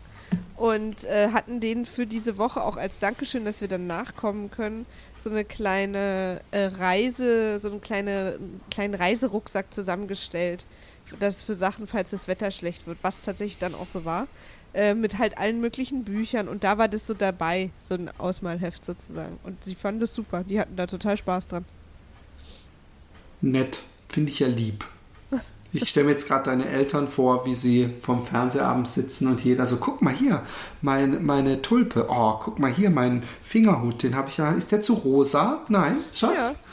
[0.55, 4.85] Und äh, hatten denen für diese Woche auch als Dankeschön, dass wir dann nachkommen können,
[5.17, 8.39] so eine kleine äh, Reise, so einen kleine,
[8.71, 10.65] kleinen Reiserucksack zusammengestellt.
[11.19, 14.27] Das für Sachen, falls das Wetter schlecht wird, was tatsächlich dann auch so war.
[14.73, 18.83] Äh, mit halt allen möglichen Büchern und da war das so dabei, so ein Ausmalheft
[18.83, 19.39] sozusagen.
[19.43, 21.65] Und sie fanden das super, die hatten da total Spaß dran.
[23.39, 23.81] Nett.
[24.09, 24.85] Finde ich ja lieb.
[25.73, 29.43] Ich stelle mir jetzt gerade deine Eltern vor, wie sie vorm Fernseher abends sitzen und
[29.43, 30.41] jeder so, guck mal hier,
[30.81, 32.07] mein, meine Tulpe.
[32.09, 34.51] Oh, guck mal hier, mein Fingerhut, den habe ich ja.
[34.51, 35.61] Ist der zu rosa?
[35.67, 36.65] Nein, Schatz?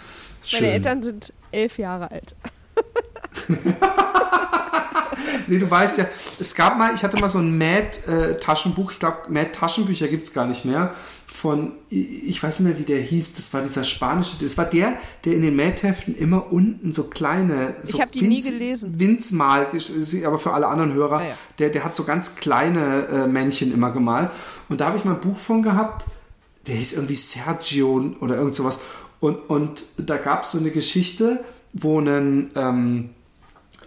[0.44, 0.58] Ja.
[0.60, 2.34] Meine Eltern sind elf Jahre alt.
[5.52, 6.06] Nee, du weißt ja,
[6.40, 10.46] es gab mal, ich hatte mal so ein Mad-Taschenbuch, ich glaube, Mad-Taschenbücher gibt es gar
[10.46, 10.94] nicht mehr,
[11.26, 14.94] von, ich weiß nicht mehr, wie der hieß, das war dieser spanische, das war der,
[15.26, 18.98] der in den Mad-Heften immer unten so kleine, so Ich hab die nie gelesen.
[18.98, 19.66] Winzmal,
[20.24, 21.34] aber für alle anderen Hörer, Ah, ja.
[21.58, 24.30] der, der hat so ganz kleine äh, Männchen immer gemalt.
[24.70, 26.06] Und da habe ich mal ein Buch von gehabt,
[26.66, 28.80] der hieß irgendwie Sergio oder irgend sowas.
[29.20, 33.10] Und, und da gab es so eine Geschichte, wo ein, ähm,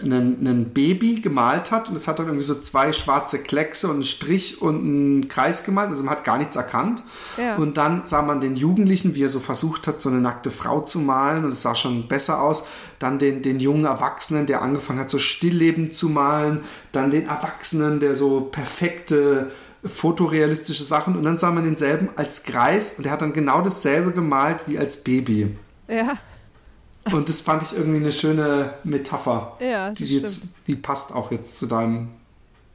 [0.01, 3.95] einen, einen Baby gemalt hat und es hat dann irgendwie so zwei schwarze Kleckse und
[3.95, 7.03] einen Strich und einen Kreis gemalt, also man hat gar nichts erkannt.
[7.37, 7.55] Ja.
[7.55, 10.81] Und dann sah man den Jugendlichen, wie er so versucht hat, so eine nackte Frau
[10.81, 12.67] zu malen und es sah schon besser aus.
[12.99, 16.61] Dann den, den jungen Erwachsenen, der angefangen hat, so stilllebend zu malen.
[16.91, 19.51] Dann den Erwachsenen, der so perfekte
[19.85, 24.11] fotorealistische Sachen und dann sah man denselben als Greis und er hat dann genau dasselbe
[24.11, 25.55] gemalt wie als Baby.
[25.87, 26.17] Ja.
[27.11, 29.57] Und das fand ich irgendwie eine schöne Metapher.
[29.59, 30.53] Ja, das die, jetzt, stimmt.
[30.67, 32.09] die passt auch jetzt zu deinem,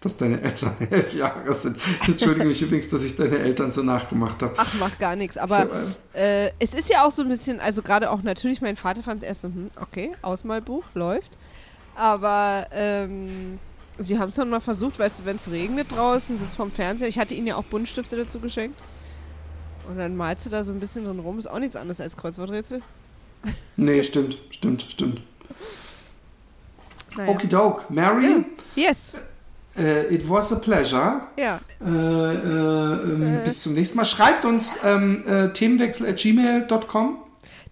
[0.00, 1.76] dass deine Eltern elf Jahre sind.
[2.02, 4.54] Ich entschuldige mich übrigens, dass ich deine Eltern so nachgemacht habe.
[4.56, 5.36] Ach, macht gar nichts.
[5.36, 5.66] Aber
[6.12, 9.22] äh, es ist ja auch so ein bisschen, also gerade auch natürlich, mein Vater fand
[9.22, 11.36] es erst so, hm, okay, Ausmalbuch läuft.
[11.96, 13.58] Aber ähm,
[13.98, 17.08] sie haben es dann mal versucht, weißt du, wenn es regnet draußen, sitzt vorm Fernseher.
[17.08, 18.78] Ich hatte ihnen ja auch Buntstifte dazu geschenkt.
[19.88, 21.40] Und dann malst du da so ein bisschen drin rum.
[21.40, 22.80] Ist auch nichts anderes als Kreuzworträtsel.
[23.76, 25.22] Nee, stimmt, stimmt, stimmt.
[27.16, 27.30] Naja.
[27.30, 28.44] Okidok, Mary,
[28.76, 29.12] Yes.
[29.76, 31.22] äh, it was a pleasure.
[31.36, 31.60] Ja.
[31.84, 34.04] Äh, äh, ähm, Bis zum nächsten Mal.
[34.04, 37.18] Schreibt uns ähm, äh, themenwechsel at gmail.com.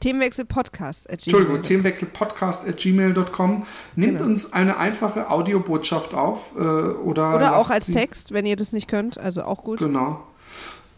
[0.00, 1.10] Themenwechsel Podcast.
[1.10, 3.66] at Entschuldigung, themenwechselpodcast at gmail.com.
[3.96, 4.26] Nehmt Genau.
[4.28, 8.86] uns eine einfache Audiobotschaft auf äh, oder, Oder auch als Text, wenn ihr das nicht
[8.88, 9.18] könnt.
[9.18, 9.80] Also auch gut.
[9.80, 10.22] Genau.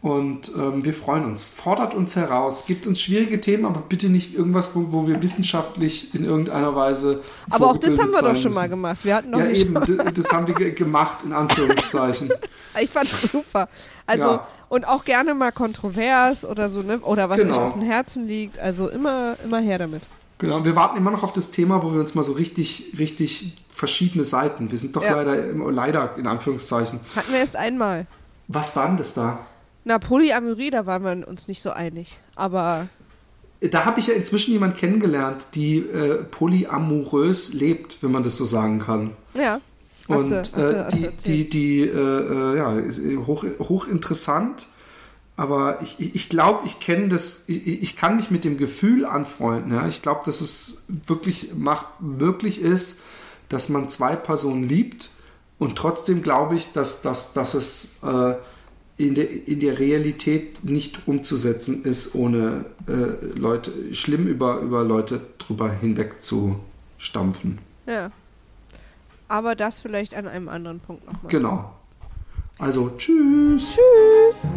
[0.02, 1.44] Und ähm, wir freuen uns.
[1.44, 2.64] Fordert uns heraus.
[2.66, 7.20] Gibt uns schwierige Themen, aber bitte nicht irgendwas, wo, wo wir wissenschaftlich in irgendeiner Weise.
[7.50, 8.70] Aber auch das haben wir doch schon mal müssen.
[8.70, 9.04] gemacht.
[9.04, 9.74] Wir hatten noch Ja, eben.
[10.14, 12.30] Das haben wir ge- gemacht, in Anführungszeichen.
[12.80, 13.68] Ich fand's super.
[14.06, 14.46] Also, Ja.
[14.68, 17.00] und auch gerne mal kontrovers oder so, ne?
[17.00, 17.56] Oder was Genau.
[17.56, 18.60] euch auf dem Herzen liegt.
[18.60, 20.02] Also immer, immer her damit.
[20.38, 20.64] Genau.
[20.64, 24.22] Wir warten immer noch auf das Thema, wo wir uns mal so richtig, richtig verschiedene
[24.22, 24.70] Seiten.
[24.70, 25.20] Wir sind doch Ja.
[25.20, 25.36] leider,
[25.72, 27.00] leider in Anführungszeichen.
[27.16, 28.06] Hatten wir erst einmal.
[28.46, 29.40] Was war denn das da?
[29.84, 32.18] Na, Polyamorie, da waren wir uns nicht so einig.
[32.36, 32.88] Aber
[33.60, 38.44] Da habe ich ja inzwischen jemand kennengelernt, die äh, polyamorös lebt, wenn man das so
[38.44, 39.12] sagen kann.
[39.34, 39.60] ja.
[40.08, 41.86] Hast Und du- hast du- äh, die, die, die, äh,
[42.54, 44.66] äh, ja, ist äh, hoch, hochinteressant.
[45.36, 49.04] Aber ich, ich- ich glaube, ich kenne das, ich, ich kann mich mit dem Gefühl
[49.06, 49.72] anfreunden.
[49.72, 49.86] Ja?
[49.86, 53.02] Ich glaube, dass es wirklich mach, möglich ist,
[53.48, 55.10] dass man zwei Personen liebt.
[55.60, 58.34] Und trotzdem glaube ich, dass, dass, dass es äh,
[59.00, 65.20] in, der, in der Realität nicht umzusetzen ist, ohne äh, Leute, schlimm über, über Leute
[65.38, 66.60] drüber hinweg zu
[66.98, 67.58] stampfen.
[67.86, 68.10] Ja.
[69.28, 71.30] Aber das vielleicht an einem anderen Punkt nochmal.
[71.30, 71.72] Genau.
[72.58, 73.70] Also, tschüss.
[73.70, 74.50] Tschüss.